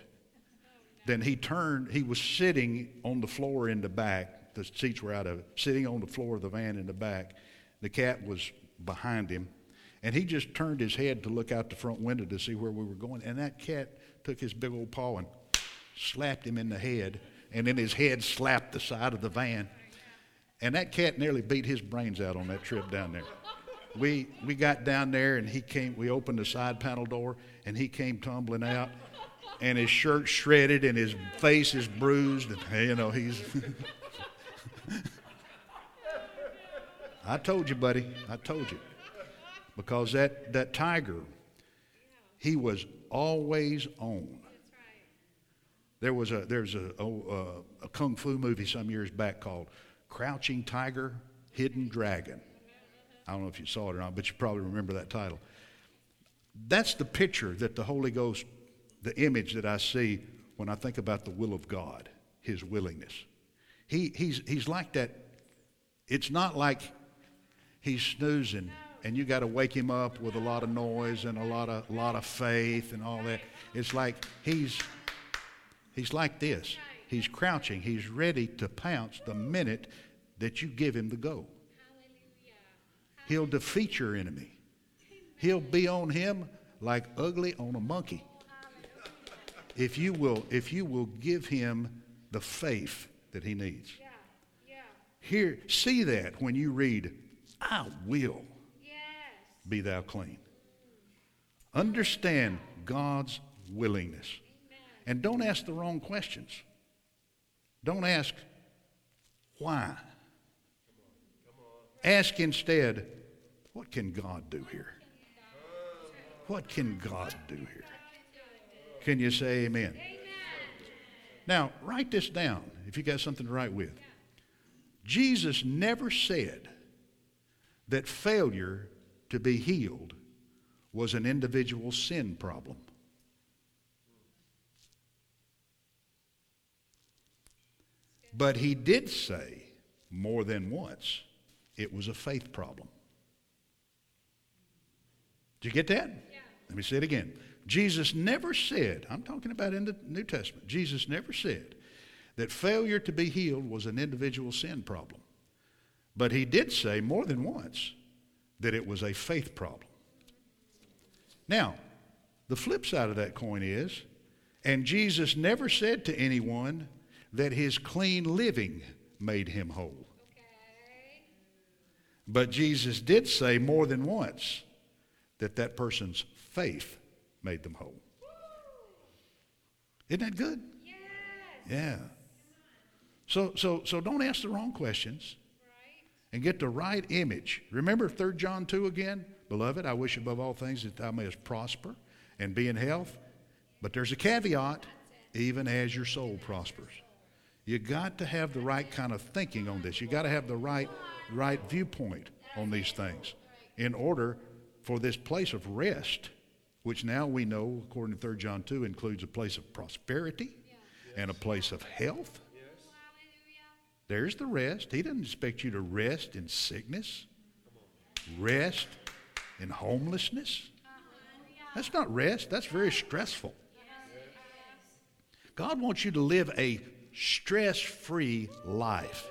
[1.05, 4.53] than he turned, he was sitting on the floor in the back.
[4.53, 6.93] The seats were out of it, sitting on the floor of the van in the
[6.93, 7.35] back.
[7.81, 8.51] The cat was
[8.83, 9.47] behind him.
[10.07, 12.71] And he just turned his head to look out the front window to see where
[12.71, 13.21] we were going.
[13.23, 13.89] And that cat
[14.23, 15.27] took his big old paw and
[15.97, 17.19] slapped him in the head.
[17.51, 19.67] And then his head slapped the side of the van.
[20.61, 23.23] And that cat nearly beat his brains out on that trip down there
[23.97, 27.77] we, we got down there and he came, we opened the side panel door and
[27.77, 28.89] he came tumbling out
[29.61, 33.41] and his shirt shredded and his face is bruised and, you know, he's.
[37.25, 38.07] I told you, buddy.
[38.29, 38.79] I told you.
[39.77, 41.21] Because that, that tiger,
[42.39, 44.39] he was always on.
[45.99, 49.67] There was a there's a, a, a kung fu movie some years back called
[50.09, 51.15] Crouching Tiger,
[51.53, 52.41] Hidden Dragon.
[53.27, 55.39] I don't know if you saw it or not, but you probably remember that title.
[56.67, 58.45] That's the picture that the Holy Ghost,
[59.03, 60.21] the image that I see
[60.55, 62.09] when I think about the will of God,
[62.41, 63.13] His willingness.
[63.87, 65.11] He, he's, he's like that.
[66.07, 66.81] It's not like
[67.81, 68.71] he's snoozing
[69.07, 71.69] and you got to wake him up with a lot of noise and a lot
[71.69, 73.39] of, lot of faith and all that.
[73.73, 74.77] It's like he's,
[75.95, 76.75] he's like this.
[77.07, 77.81] He's crouching.
[77.81, 79.87] He's ready to pounce the minute
[80.39, 81.45] that you give him the go.
[83.29, 84.57] He'll defeat your enemy.
[85.37, 86.49] He'll be on him
[86.81, 88.25] like ugly on a monkey.
[89.77, 93.89] If you will, if you will give him the faith that he needs.
[95.21, 97.13] Here, see that when you read,
[97.61, 98.41] I will.
[99.67, 100.37] Be thou clean.
[101.73, 103.39] Understand God's
[103.71, 104.27] willingness.
[105.05, 106.49] And don't ask the wrong questions.
[107.83, 108.33] Don't ask
[109.59, 109.95] why.
[112.03, 113.05] Ask instead,
[113.73, 114.93] what can God do here?
[116.47, 117.83] What can God do here?
[119.01, 119.97] Can you say amen?
[121.45, 123.93] Now, write this down if you got something to write with.
[125.05, 126.67] Jesus never said
[127.87, 128.89] that failure
[129.29, 130.13] to be healed
[130.93, 132.77] was an individual sin problem.
[138.33, 139.63] But he did say
[140.11, 141.21] more than once
[141.75, 142.87] it was a faith problem.
[145.59, 146.09] Did you get that?
[146.69, 147.33] Let me say it again.
[147.65, 151.75] Jesus never said, I'm talking about in the New Testament, Jesus never said
[152.35, 155.21] that failure to be healed was an individual sin problem.
[156.15, 157.93] But he did say more than once
[158.59, 159.89] that it was a faith problem.
[161.47, 161.75] Now,
[162.47, 164.01] the flip side of that coin is,
[164.63, 166.87] and Jesus never said to anyone
[167.33, 168.81] that his clean living
[169.19, 170.07] made him whole.
[170.31, 171.23] Okay.
[172.27, 174.63] But Jesus did say more than once
[175.39, 176.97] that that person's faith
[177.43, 178.01] made them whole.
[180.09, 180.61] Isn't that good?
[180.83, 180.95] Yes.
[181.69, 181.97] Yeah.
[183.27, 185.35] So, so, so don't ask the wrong questions.
[186.33, 187.63] And get the right image.
[187.71, 189.25] Remember 3 John 2 again?
[189.49, 191.95] Beloved, I wish above all things that thou mayest prosper
[192.39, 193.17] and be in health.
[193.81, 194.85] But there's a caveat,
[195.33, 196.91] even as your soul prospers.
[197.65, 200.01] You got to have the right kind of thinking on this.
[200.01, 200.89] You got to have the right,
[201.31, 203.33] right viewpoint on these things
[203.77, 204.37] in order
[204.81, 206.29] for this place of rest,
[206.83, 210.55] which now we know, according to 3 John 2, includes a place of prosperity
[211.17, 212.41] and a place of health.
[214.07, 214.91] There's the rest.
[214.91, 217.25] He doesn't expect you to rest in sickness,
[218.39, 218.87] rest
[219.59, 220.69] in homelessness.
[221.75, 223.53] That's not rest, that's very stressful.
[225.55, 226.79] God wants you to live a
[227.13, 229.27] stress free life.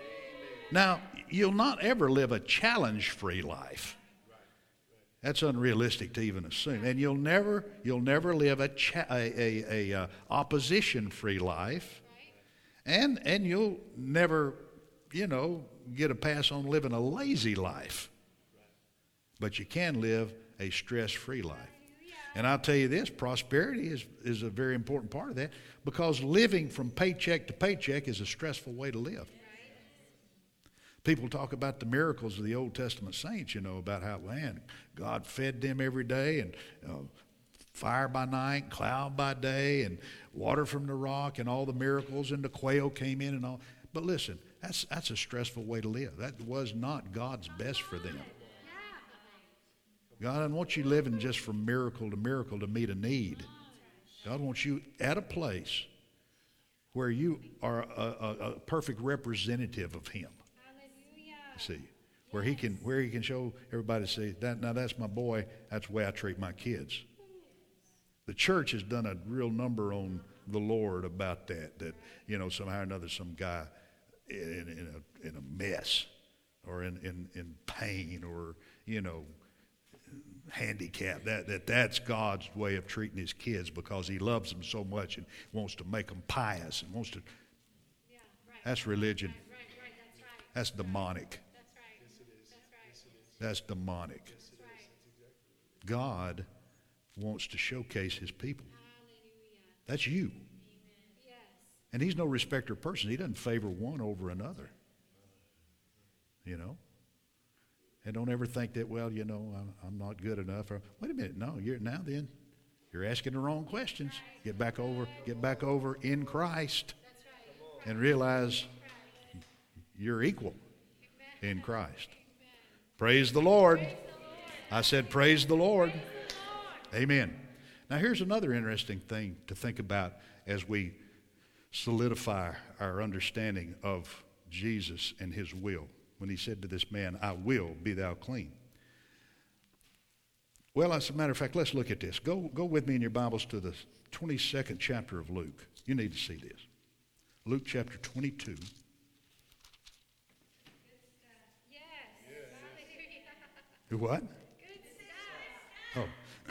[0.72, 3.96] Now, you'll not ever live a challenge free life.
[5.22, 6.84] That's unrealistic to even assume.
[6.84, 12.02] And you'll never, you'll never live a, cha- a, a, a uh, opposition free life.
[12.84, 14.54] And, and you'll never,
[15.16, 18.10] you know, get a pass on living a lazy life.
[19.40, 21.56] But you can live a stress free life.
[22.34, 25.52] And I'll tell you this prosperity is, is a very important part of that
[25.86, 29.26] because living from paycheck to paycheck is a stressful way to live.
[31.02, 34.60] People talk about the miracles of the Old Testament saints, you know, about how, man,
[34.96, 36.54] God fed them every day and
[36.86, 37.04] uh,
[37.72, 39.98] fire by night, cloud by day, and
[40.34, 43.60] water from the rock, and all the miracles, and the quail came in and all.
[43.92, 46.16] But listen, that's, that's a stressful way to live.
[46.18, 48.18] That was not God's best for them.
[50.20, 53.44] God doesn't want you living just from miracle to miracle to meet a need.
[54.24, 55.84] God wants you at a place
[56.94, 60.30] where you are a, a, a perfect representative of Him.
[61.58, 61.80] See,
[62.30, 65.46] where He can where He can show everybody see that now that's my boy.
[65.70, 66.98] That's the way I treat my kids.
[68.26, 71.78] The church has done a real number on the Lord about that.
[71.78, 71.94] That
[72.26, 73.66] you know somehow or another some guy
[74.28, 76.06] in, in, a, in a mess
[76.66, 78.56] or in, in, in pain or
[78.86, 79.24] you know
[80.50, 81.24] handicap.
[81.24, 85.16] That, that that's God's way of treating his kids because he loves them so much
[85.16, 87.22] and wants to make them pious and wants to.
[88.10, 88.18] Yeah.
[88.48, 88.56] Right.
[88.64, 89.34] That's religion.
[89.50, 89.58] Right.
[89.82, 89.92] Right.
[90.54, 90.70] That's.
[90.70, 91.40] That's demonic.
[91.52, 93.04] That's.
[93.38, 94.32] That's demonic.
[94.60, 95.86] Right.
[95.86, 96.44] God
[97.16, 98.66] wants to showcase his people.
[98.70, 99.86] Hallelujah.
[99.86, 100.30] That's you.
[101.96, 103.08] And he's no respecter of person.
[103.08, 104.68] He doesn't favor one over another.
[106.44, 106.76] You know?
[108.04, 110.70] And don't ever think that, well, you know, I'm, I'm not good enough.
[110.70, 111.38] Or, wait a minute.
[111.38, 112.28] No, you're now then.
[112.92, 114.12] You're asking the wrong questions.
[114.44, 116.92] Get back over, get back over in Christ
[117.86, 118.66] and realize
[119.98, 120.52] you're equal
[121.40, 122.10] in Christ.
[122.98, 123.80] Praise the Lord.
[124.70, 125.94] I said, Praise the Lord.
[126.94, 127.34] Amen.
[127.88, 130.12] Now, here's another interesting thing to think about
[130.46, 130.92] as we
[131.76, 135.84] solidify our understanding of Jesus and his will
[136.18, 138.52] when he said to this man, I will be thou clean.
[140.74, 142.18] Well, as a matter of fact, let's look at this.
[142.18, 143.74] Go, go with me in your Bibles to the
[144.12, 145.66] 22nd chapter of Luke.
[145.84, 146.66] You need to see this.
[147.44, 148.52] Luke chapter 22.
[148.52, 148.56] Uh,
[151.70, 151.80] yes.
[153.90, 154.02] Hallelujah.
[154.02, 154.22] What?
[155.94, 156.08] Good.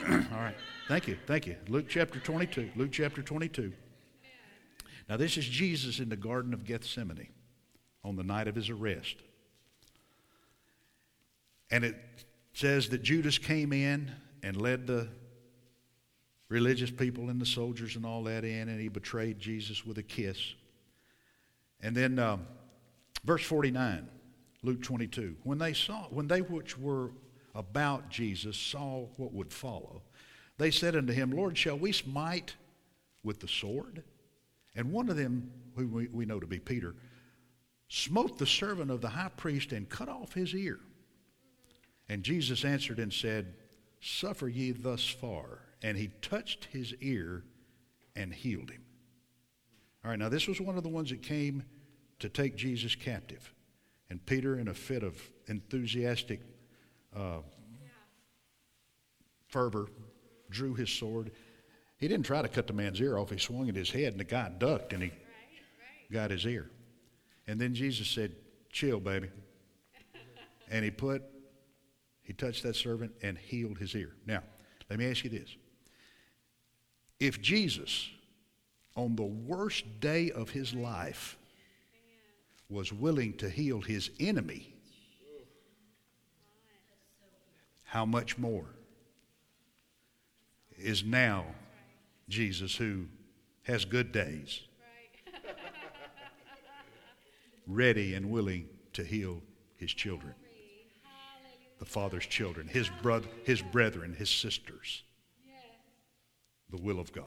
[0.07, 0.55] Oh, all right.
[0.87, 1.17] Thank you.
[1.25, 1.55] Thank you.
[1.67, 2.71] Luke chapter 22.
[2.75, 3.73] Luke chapter 22.
[5.07, 7.29] Now, this is Jesus in the Garden of Gethsemane
[8.03, 9.17] on the night of his arrest.
[11.69, 11.95] And it
[12.53, 14.11] says that Judas came in
[14.43, 15.07] and led the
[16.49, 20.03] religious people and the soldiers and all that in, and he betrayed Jesus with a
[20.03, 20.53] kiss.
[21.81, 22.47] And then, um,
[23.23, 24.07] verse 49,
[24.63, 25.35] Luke 22.
[25.43, 27.11] When they saw, when they which were
[27.53, 30.01] about Jesus saw what would follow,
[30.57, 32.55] they said unto him, Lord, shall we smite
[33.23, 34.03] with the sword?
[34.75, 36.95] And one of them, who we, we know to be Peter,
[37.87, 40.79] smote the servant of the high priest and cut off his ear.
[42.09, 43.55] And Jesus answered and said,
[44.01, 45.61] Suffer ye thus far.
[45.81, 47.43] And he touched his ear
[48.15, 48.83] and healed him.
[50.03, 51.63] All right, now this was one of the ones that came
[52.19, 53.53] to take Jesus captive.
[54.09, 56.41] And Peter, in a fit of enthusiastic
[57.15, 57.39] uh,
[59.47, 59.87] fervor,
[60.49, 61.31] drew his sword.
[61.97, 63.29] He didn't try to cut the man's ear off.
[63.29, 66.11] He swung at his head, and the guy ducked, and he Right, right.
[66.11, 66.69] got his ear.
[67.47, 68.35] And then Jesus said,
[68.71, 69.29] Chill, baby.
[70.71, 71.21] And he put,
[72.23, 74.15] he touched that servant and healed his ear.
[74.25, 74.41] Now,
[74.89, 75.55] let me ask you this.
[77.19, 78.09] If Jesus,
[78.95, 81.37] on the worst day of his life,
[82.67, 84.73] was willing to heal his enemy,
[87.83, 88.65] how much more
[90.77, 91.45] is now
[92.29, 93.05] Jesus who
[93.63, 94.61] has good days?
[95.45, 95.55] Right.
[97.67, 99.41] ready and willing to heal
[99.77, 100.33] his children,
[101.79, 105.03] the Father's children, his, brother, his brethren, his sisters,
[105.45, 105.55] Yes.
[106.69, 107.25] the will of God.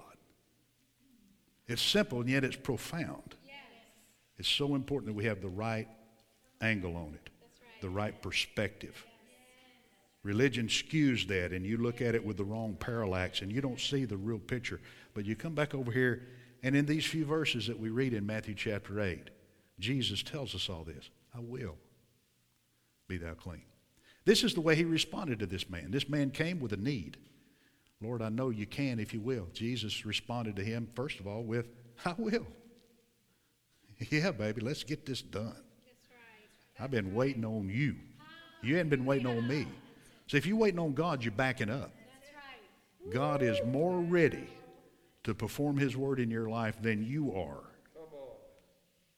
[1.67, 3.35] It's simple and yet it's profound.
[3.45, 3.57] Yes.
[4.39, 5.89] It's so important that we have the right
[6.61, 7.81] angle on it, That's right.
[7.83, 9.05] the right perspective.
[10.23, 13.81] Religion skews that, and you look at it with the wrong parallax, and you don't
[13.81, 14.81] see the real picture.
[15.15, 16.27] But you come back over here,
[16.63, 19.31] and in these few verses that we read in Matthew chapter 8,
[19.79, 21.77] Jesus tells us all this I will
[23.07, 23.63] be thou clean.
[24.25, 25.91] This is the way he responded to this man.
[25.91, 27.17] This man came with a need.
[28.01, 29.47] Lord, I know you can if you will.
[29.53, 31.69] Jesus responded to him, first of all, with,
[32.05, 32.47] I will.
[34.11, 35.47] Yeah, baby, let's get this done.
[35.47, 36.85] That's right.
[36.85, 37.97] I've been waiting on you.
[38.63, 39.67] You hadn't been waiting on me.
[40.29, 41.91] So if you're waiting on God, you're backing up.
[43.11, 44.47] God is more ready
[45.25, 47.63] to perform his word in your life than you are.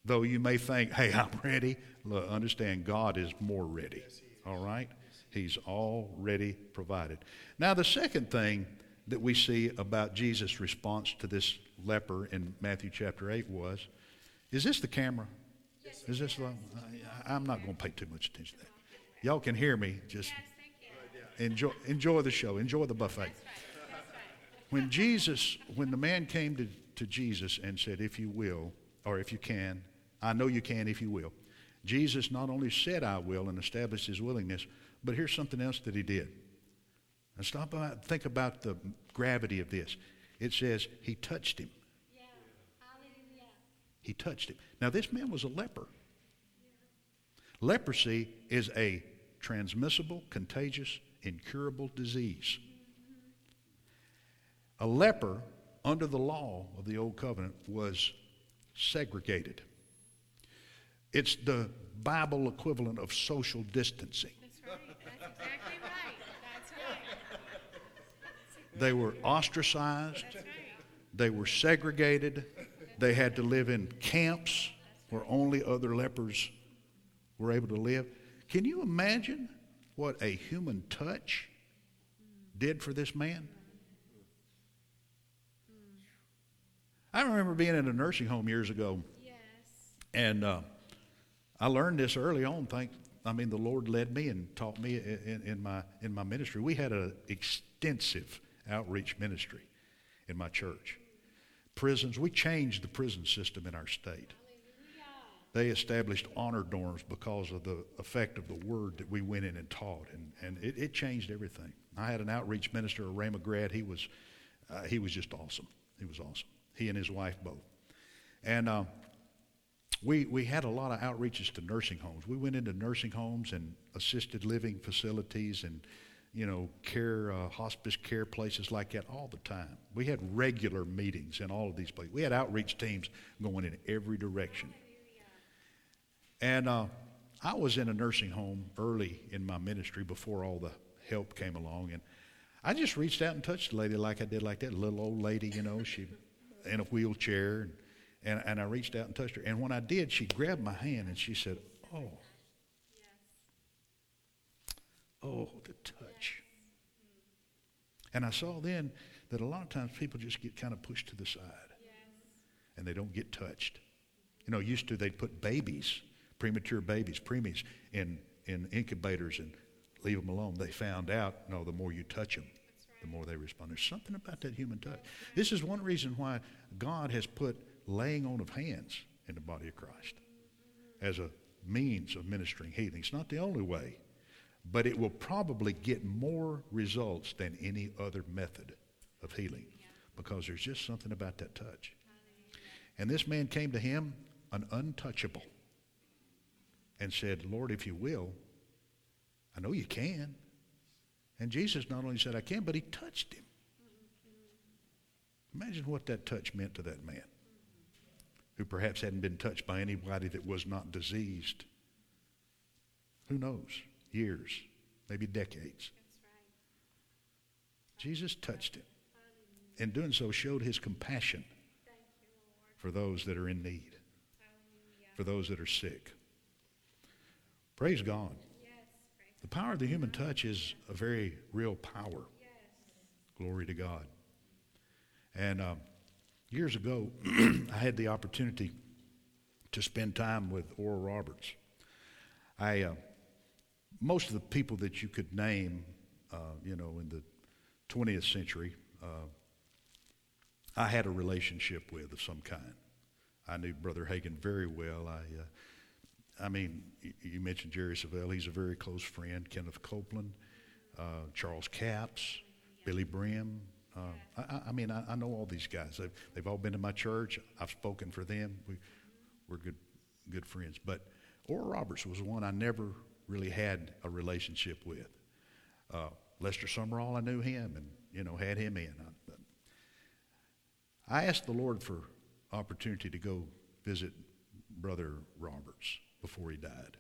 [0.05, 1.77] Though you may think, hey, I'm ready.
[2.05, 4.05] Look, understand, God is more ready.
[4.47, 4.89] All right?
[5.31, 7.19] He's already provided.
[7.59, 8.67] Now, the second thing
[9.09, 13.87] that we see about Jesus' response to this leper in Matthew chapter 8 was
[14.53, 15.27] is this the camera?
[16.07, 18.71] Is this the, I, I'm not going to pay too much attention to that.
[19.23, 20.01] Y'all can hear me.
[20.09, 20.33] Just.
[21.41, 23.21] Enjoy, enjoy the show, enjoy the buffet.
[23.21, 23.91] That's right.
[23.91, 24.71] That's right.
[24.71, 28.73] When Jesus, when the man came to, to Jesus and said, If you will,
[29.05, 29.83] or if you can,
[30.23, 31.33] I know you can if you will,
[31.85, 34.67] Jesus not only said, I will, and established his willingness,
[35.03, 36.29] but here's something else that he did.
[37.37, 38.77] And stop and think about the
[39.15, 39.97] gravity of this.
[40.41, 41.71] It says, He touched him.
[42.15, 42.23] Yeah.
[44.03, 44.57] He touched him.
[44.81, 45.87] Now, this man was a leper.
[47.63, 49.03] Leprosy is a
[49.39, 52.59] transmissible, contagious, incurable disease.
[54.81, 55.43] A leper,
[55.85, 58.13] under the law of the Old Covenant, was
[58.75, 59.61] segregated.
[61.13, 61.69] It's the
[62.03, 64.31] Bible equivalent of social distancing.
[64.41, 64.79] That's right.
[65.19, 66.15] That's exactly right.
[66.55, 66.73] That's
[68.57, 68.81] right.
[68.81, 70.45] They were ostracized, right.
[71.15, 72.47] they were segregated,
[72.99, 74.71] they had to live in camps
[75.11, 76.51] where only other lepers
[77.39, 78.07] were able to live.
[78.49, 79.49] Can you imagine
[79.97, 81.49] what a human touch
[82.57, 83.49] did for this man?
[87.13, 89.35] I remember being in a nursing home years ago, Yes.
[90.15, 90.61] and uh,
[91.59, 92.67] I learned this early on.
[92.67, 92.91] Thank,
[93.25, 96.61] I mean, the Lord led me and taught me in, in my in my ministry.
[96.61, 99.61] We had an extensive outreach ministry,
[100.29, 100.99] in my church.
[101.75, 104.33] Prisons, we changed the prison system in our state.
[105.53, 109.57] They established honor dorms because of the effect of the word that we went in
[109.57, 111.73] and taught, and, and it, it changed everything.
[111.97, 113.73] I had an outreach minister, Ray McGrath.
[113.73, 114.09] He was,
[114.71, 115.67] uh, he was just awesome.
[115.99, 116.49] He was awesome.
[116.75, 117.65] He and his wife both.
[118.45, 118.85] And uh,
[120.03, 122.27] we, we had a lot of outreaches to nursing homes.
[122.27, 125.81] We went into nursing homes and assisted living facilities and,
[126.33, 129.77] you know, care, uh, hospice care places like that all the time.
[129.95, 132.15] We had regular meetings in all of these places.
[132.15, 133.11] We had outreach teams
[133.43, 134.73] going in every direction.
[136.41, 136.87] And uh,
[137.43, 140.73] I was in a nursing home early in my ministry before all the
[141.09, 141.91] help came along.
[141.93, 142.03] And
[142.65, 145.23] I just reached out and touched the lady like I did like that little old
[145.23, 146.07] lady, you know, she
[146.65, 147.63] in a wheelchair.
[147.63, 147.73] And,
[148.23, 149.43] and, and I reached out and touched her.
[149.43, 151.59] And when I did, she grabbed my hand and she said,
[151.95, 152.11] Oh.
[155.23, 156.43] Oh, the touch.
[158.15, 158.91] And I saw then
[159.29, 161.43] that a lot of times people just get kind of pushed to the side
[162.77, 163.81] and they don't get touched.
[164.47, 166.01] You know, used to they'd put babies,
[166.41, 167.63] premature babies, preemies,
[167.93, 169.53] in, in incubators and
[170.03, 170.55] leave them alone.
[170.55, 172.47] They found out, no, the more you touch them,
[173.01, 173.71] the more they respond.
[173.71, 174.99] There's something about that human touch.
[175.37, 176.41] This is one reason why
[176.79, 178.97] God has put laying on of hands
[179.29, 180.15] in the body of Christ
[181.01, 181.31] as a
[181.67, 183.01] means of ministering healing.
[183.01, 183.99] It's not the only way,
[184.73, 188.75] but it will probably get more results than any other method
[189.23, 189.67] of healing
[190.17, 191.95] because there's just something about that touch.
[192.99, 194.13] And this man came to him,
[194.53, 195.43] an untouchable,
[197.01, 198.31] and said, Lord, if you will,
[199.57, 200.35] I know you can.
[201.41, 203.45] And Jesus not only said, I can, but he touched him.
[205.55, 207.23] Imagine what that touch meant to that man
[208.57, 211.65] who perhaps hadn't been touched by anybody that was not diseased.
[213.29, 213.81] Who knows?
[214.13, 214.51] Years,
[215.09, 215.91] maybe decades.
[217.97, 218.83] Jesus touched him.
[219.79, 221.43] In doing so, showed his compassion
[222.77, 223.93] for those that are in need,
[225.17, 226.13] for those that are sick.
[227.81, 228.37] Praise God.
[229.41, 232.27] The power of the human touch is a very real power.
[233.39, 234.05] Glory to God.
[235.35, 235.77] And uh,
[236.51, 238.73] years ago, I had the opportunity
[239.73, 241.55] to spend time with Oral Roberts.
[242.59, 242.93] I, uh,
[243.99, 245.87] most of the people that you could name,
[246.31, 247.23] uh, you know, in the
[247.89, 249.25] 20th century, uh,
[250.77, 252.75] I had a relationship with of some kind.
[253.49, 255.09] I knew Brother Hagin very well.
[255.09, 255.45] I, uh,
[256.43, 256.83] I mean,
[257.23, 258.33] you mentioned Jerry Savelle.
[258.33, 259.49] He's a very close friend.
[259.49, 260.33] Kenneth Copeland,
[260.99, 262.39] uh, Charles Capps,
[262.87, 263.61] Billye Brim.
[263.97, 264.01] Uh,
[264.39, 265.97] I, I, mean, I, I, know all these guys.
[265.99, 267.41] They've, they've, all been to my church.
[267.61, 268.59] I've spoken for them.
[268.69, 268.77] We,
[269.49, 269.75] we're good,
[270.31, 270.79] good friends.
[270.83, 271.07] But
[271.47, 272.93] Oral Roberts was one I never
[273.27, 275.09] really had a relationship with.
[275.93, 278.95] Uh, Lester Sumrall, I knew him and, you know, had him in.
[281.09, 282.03] I asked the Lord for
[282.53, 283.43] opportunity to go
[283.85, 284.13] visit
[284.81, 286.97] Brother Roberts before he died.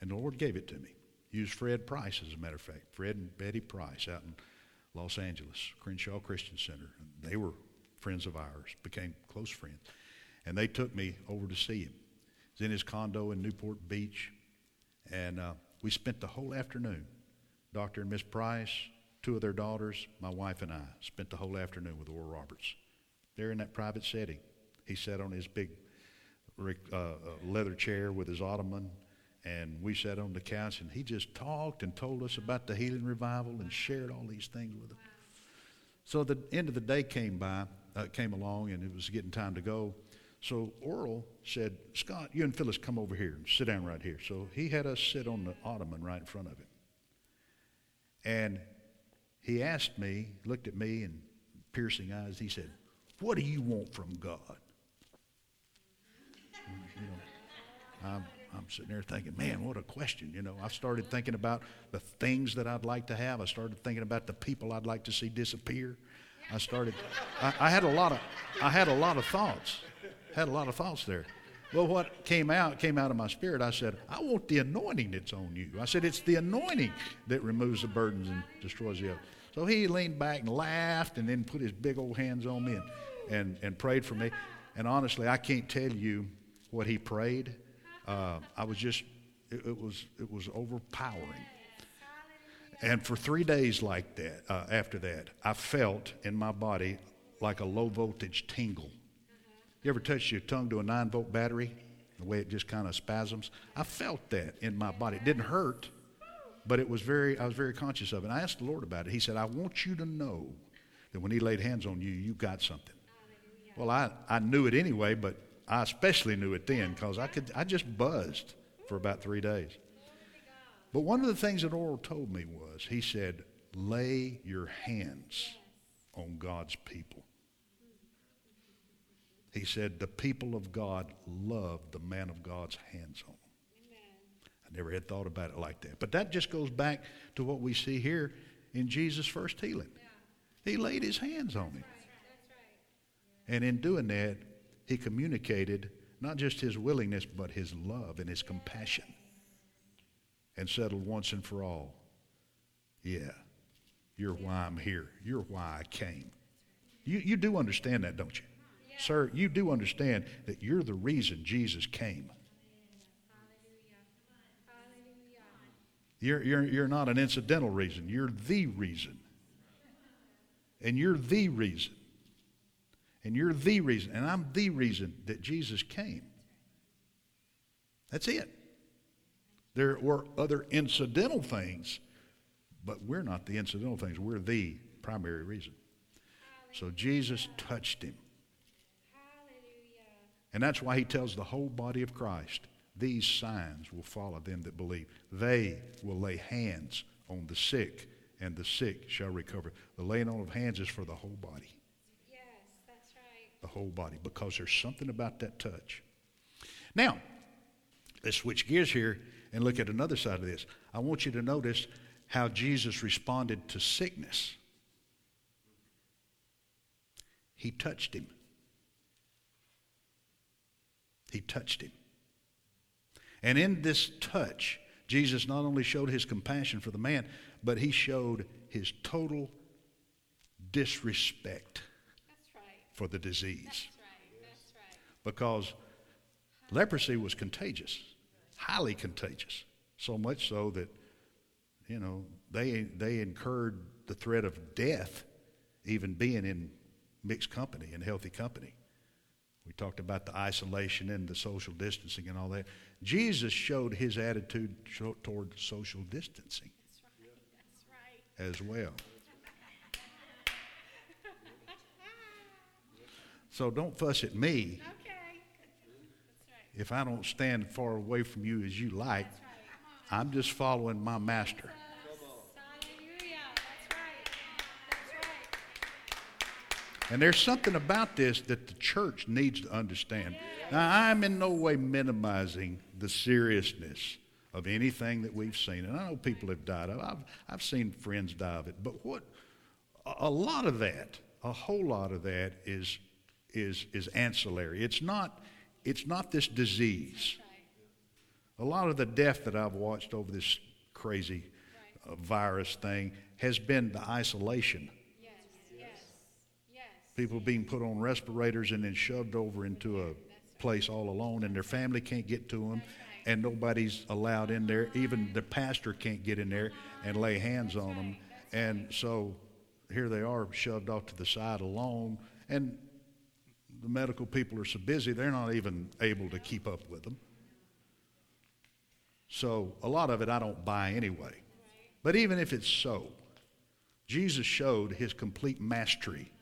[0.00, 0.90] And the Lord gave it to me.
[1.30, 2.92] Used Fred Price, as a matter of fact.
[2.92, 4.34] Fred and Betty Price out in
[4.94, 6.90] Los Angeles, Crenshaw Christian Center.
[7.22, 7.52] They were
[8.00, 9.78] friends of ours, became close friends.
[10.46, 11.94] And they took me over to see him.
[12.54, 14.32] He was in his condo in Newport Beach.
[15.12, 15.52] And uh,
[15.82, 17.06] we spent the whole afternoon.
[17.72, 18.72] Doctor and Miss Price,
[19.22, 22.74] two of their daughters, my wife and I spent the whole afternoon with Oral Roberts.
[23.36, 24.38] There in that private setting.
[24.86, 25.70] He sat on his big
[26.92, 27.14] uh, uh,
[27.46, 28.90] leather chair with his ottoman,
[29.44, 32.74] and we sat on the couch, and he just talked and told us about the
[32.74, 34.96] healing revival and shared all these things with us.
[36.04, 37.64] So the end of the day came by,
[37.96, 39.94] uh, came along, and it was getting time to go.
[40.40, 44.18] So Oral said, Scott, you and Phyllis come over here and sit down right here.
[44.26, 46.66] So he had us sit on the ottoman right in front of him.
[48.24, 48.60] And
[49.40, 51.20] he asked me, looked at me and
[51.72, 52.70] piercing eyes, he said,
[53.20, 54.56] What do you want from God?
[56.96, 58.24] You know, I'm,
[58.56, 60.32] I'm sitting there thinking, man, what a question.
[60.34, 61.62] You know, I started thinking about
[61.92, 63.40] the things that I'd like to have.
[63.40, 65.96] I started thinking about the people I'd like to see disappear.
[66.52, 66.94] I started,
[67.40, 68.18] I, I had a lot of,
[68.60, 69.80] I had a lot of thoughts,
[70.34, 71.24] had a lot of thoughts there.
[71.72, 73.62] Well, what came out came out of my spirit.
[73.62, 75.70] I said, I want the anointing that's on you.
[75.80, 76.92] I said, it's the anointing
[77.28, 79.20] that removes the burdens and destroys the other.
[79.54, 82.72] So he leaned back and laughed and then put his big old hands on me
[82.74, 82.82] and,
[83.30, 84.30] and, and prayed for me.
[84.76, 86.26] And honestly, I can't tell you
[86.70, 87.54] what he prayed.
[88.06, 89.02] Uh, I was just,
[89.50, 91.44] it, it, was, it was overpowering.
[92.82, 96.98] And for three days like that, uh, after that, I felt in my body
[97.40, 98.90] like a low voltage tingle.
[99.82, 101.74] You ever touch your tongue to a nine volt battery?
[102.18, 103.50] The way it just kind of spasms.
[103.76, 105.16] I felt that in my body.
[105.16, 105.88] It didn't hurt,
[106.66, 108.28] but it was very, I was very conscious of it.
[108.28, 109.12] And I asked the Lord about it.
[109.12, 110.46] He said, I want you to know
[111.12, 112.94] that when he laid hands on you, you got something.
[113.76, 115.36] Well, I, I knew it anyway, but
[115.70, 118.54] I especially knew it then because I, could, I just buzzed
[118.88, 119.70] for about three days.
[120.92, 123.44] But one of the things that Oral told me was, he said,
[123.76, 125.48] lay your hands
[126.14, 127.22] on God's people.
[129.54, 134.00] He said, the people of God love the man of God's hands on them.
[134.66, 136.00] I never had thought about it like that.
[136.00, 137.04] But that just goes back
[137.36, 138.34] to what we see here
[138.74, 139.90] in Jesus' first healing.
[140.64, 141.84] He laid his hands on him.
[143.46, 144.36] And in doing that,
[144.90, 145.88] he communicated
[146.20, 149.04] not just his willingness, but his love and his compassion.
[150.56, 151.94] And settled once and for all
[153.02, 153.30] yeah,
[154.16, 155.08] you're why I'm here.
[155.24, 156.30] You're why I came.
[157.04, 158.44] You, you do understand that, don't you?
[158.98, 162.30] Sir, you do understand that you're the reason Jesus came.
[166.18, 169.18] You're, you're, you're not an incidental reason, you're the reason.
[170.82, 171.94] And you're the reason.
[173.24, 174.12] And you're the reason.
[174.12, 176.22] And I'm the reason that Jesus came.
[178.10, 178.48] That's it.
[179.74, 182.00] There were other incidental things,
[182.84, 184.18] but we're not the incidental things.
[184.18, 185.72] We're the primary reason.
[186.72, 188.14] So Jesus touched him.
[190.52, 192.62] And that's why he tells the whole body of Christ
[192.96, 195.06] these signs will follow them that believe.
[195.32, 198.08] They will lay hands on the sick,
[198.40, 199.72] and the sick shall recover.
[199.96, 201.74] The laying on of hands is for the whole body.
[203.62, 206.02] The whole body, because there's something about that touch.
[206.94, 207.18] Now,
[208.24, 209.20] let's switch gears here
[209.52, 210.66] and look at another side of this.
[210.94, 211.86] I want you to notice
[212.26, 214.54] how Jesus responded to sickness.
[217.56, 218.28] He touched him.
[221.30, 221.92] He touched him.
[223.42, 227.26] And in this touch, Jesus not only showed his compassion for the man,
[227.62, 229.50] but he showed his total
[230.72, 231.82] disrespect.
[233.00, 233.64] For the disease.
[233.64, 234.42] That's right.
[234.42, 235.24] That's right.
[235.24, 235.72] Because
[236.70, 237.98] leprosy was contagious,
[238.56, 239.64] highly contagious.
[239.96, 240.88] So much so that,
[241.88, 245.24] you know, they, they incurred the threat of death
[245.86, 246.70] even being in
[247.24, 248.74] mixed company and healthy company.
[249.66, 252.66] We talked about the isolation and the social distancing and all that.
[253.02, 254.74] Jesus showed his attitude
[255.22, 257.32] toward social distancing That's right.
[258.38, 258.60] That's right.
[258.60, 258.92] as well.
[263.50, 265.12] So don't fuss at me Okay.
[266.48, 266.64] Right.
[266.74, 269.26] if I don't stand far away from you as you like.
[269.26, 269.34] Right.
[270.10, 271.70] I'm just following my master.
[272.54, 273.36] Hallelujah.
[273.54, 274.30] That's right.
[274.90, 277.12] That's right.
[277.12, 280.36] And there's something about this that the church needs to understand.
[280.70, 284.18] Now, I'm in no way minimizing the seriousness
[284.54, 285.84] of anything that we've seen.
[285.84, 287.04] And I know people have died of it.
[287.04, 288.74] I've, I've seen friends die of it.
[288.82, 289.22] But what,
[290.06, 292.98] a lot of that, a whole lot of that is,
[293.54, 294.82] is, is ancillary.
[294.82, 295.44] It's not,
[295.84, 297.36] it's not this disease.
[298.58, 300.58] A lot of the death that I've watched over this
[300.92, 301.44] crazy
[302.06, 304.90] uh, virus thing has been the isolation.
[305.22, 305.32] Yes.
[305.78, 305.88] Yes.
[306.74, 306.82] Yes.
[307.16, 310.12] People being put on respirators and then shoved over into a
[310.58, 312.82] place all alone, and their family can't get to them,
[313.24, 314.90] and nobody's allowed in there.
[314.94, 316.70] Even the pastor can't get in there
[317.02, 318.16] and lay hands on them.
[318.52, 319.34] And so
[319.90, 322.18] here they are shoved off to the side alone,
[322.50, 322.76] and
[323.82, 327.16] the medical people are so busy they're not even able to keep up with them.
[329.28, 331.42] So a lot of it I don't buy anyway.
[332.02, 333.08] But even if it's so,
[334.06, 336.32] Jesus showed his complete mastery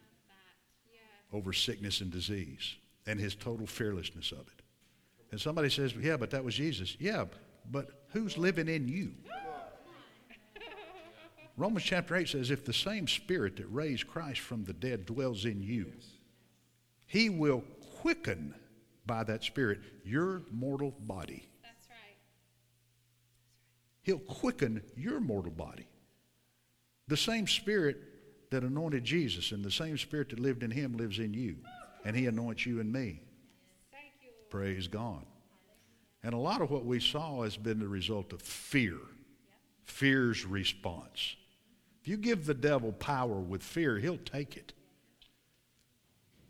[1.32, 2.76] over sickness and disease
[3.06, 4.62] and his total fearlessness of it.
[5.30, 6.96] And somebody says, Yeah, but that was Jesus.
[6.98, 7.26] Yeah,
[7.70, 9.12] but who's living in you?
[11.58, 15.44] Romans chapter 8 says, If the same spirit that raised Christ from the dead dwells
[15.44, 15.92] in you,
[17.08, 17.64] he will
[18.00, 18.54] quicken
[19.06, 21.48] by that spirit your mortal body.
[21.62, 22.16] That's right.
[24.02, 25.88] He'll quicken your mortal body.
[27.08, 27.96] The same spirit
[28.50, 31.56] that anointed Jesus and the same spirit that lived in him lives in you.
[32.04, 33.22] And he anoints you and me.
[33.90, 35.24] Thank you, Praise God.
[36.22, 38.98] And a lot of what we saw has been the result of fear,
[39.84, 41.36] fear's response.
[42.02, 44.72] If you give the devil power with fear, he'll take it.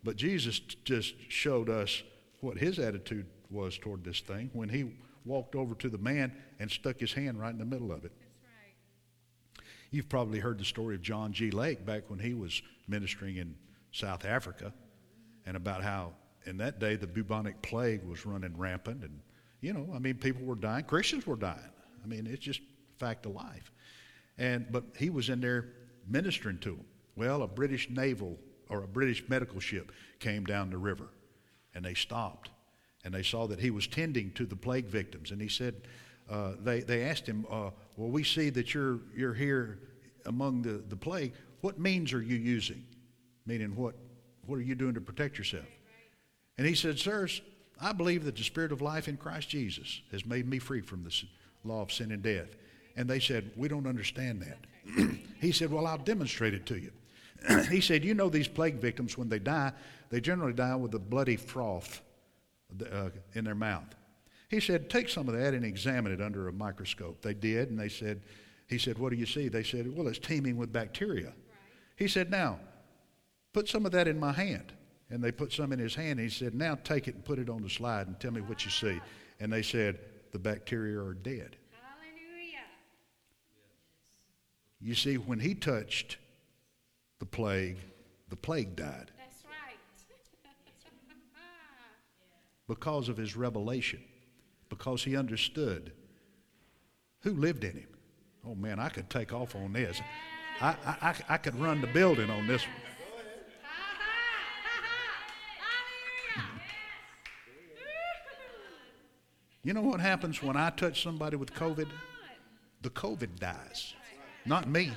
[0.05, 2.03] But Jesus just showed us
[2.41, 4.93] what his attitude was toward this thing when he
[5.25, 8.13] walked over to the man and stuck his hand right in the middle of it.
[8.43, 9.65] Right.
[9.91, 11.51] You've probably heard the story of John G.
[11.51, 13.55] Lake back when he was ministering in
[13.93, 14.73] South Africa
[15.47, 16.13] and about how
[16.47, 19.21] in that day the bubonic plague was running rampant and
[19.61, 21.59] you know, I mean people were dying, Christians were dying.
[22.03, 22.61] I mean, it's just
[22.99, 23.73] fact of life.
[24.39, 25.71] And but he was in there
[26.07, 26.85] ministering to them.
[27.17, 28.39] Well, a British naval
[28.69, 31.09] or a British medical ship came down the river
[31.75, 32.51] and they stopped
[33.05, 35.31] and they saw that he was tending to the plague victims.
[35.31, 35.75] And he said,
[36.29, 39.79] uh, they, they asked him, uh, Well, we see that you're, you're here
[40.27, 41.33] among the, the plague.
[41.61, 42.85] What means are you using?
[43.47, 43.95] Meaning, what,
[44.47, 45.67] what are you doing to protect yourself?
[46.59, 47.41] And he said, Sirs,
[47.81, 51.05] I believe that the Spirit of life in Christ Jesus has made me free from
[51.05, 51.15] the
[51.65, 52.57] law of sin and death.
[52.97, 55.09] And they said, We don't understand that.
[55.41, 56.91] he said, Well, I'll demonstrate it to you.
[57.71, 59.73] he said, You know, these plague victims, when they die,
[60.11, 62.03] they generally die with a bloody froth
[62.91, 63.95] uh, in their mouth.
[64.49, 67.21] He said, Take some of that and examine it under a microscope.
[67.23, 68.23] They did, and they said,
[68.67, 69.49] He said, What do you see?
[69.49, 71.27] They said, Well, it's teeming with bacteria.
[71.27, 71.35] Right.
[71.97, 72.59] He said, Now,
[73.53, 74.73] put some of that in my hand.
[75.11, 77.39] And they put some in his hand, and he said, Now take it and put
[77.39, 79.01] it on the slide and tell me what you see.
[79.41, 79.99] And they said,
[80.33, 81.57] The bacteria are dead.
[81.73, 82.67] Hallelujah.
[84.81, 86.19] You see, when he touched
[87.19, 87.79] the plague,
[88.29, 89.11] the plague died.
[89.17, 89.79] That's right.
[92.69, 94.03] because of his revelation,
[94.69, 95.93] because he understood
[97.23, 97.89] who lived in him.
[98.47, 100.01] Oh man, I could take off on this.
[100.61, 102.75] I, I, I could run the building on this one.
[109.65, 111.89] You know what happens when I touch somebody with COVID?
[112.81, 113.93] The COVID dies,
[114.47, 114.93] not me.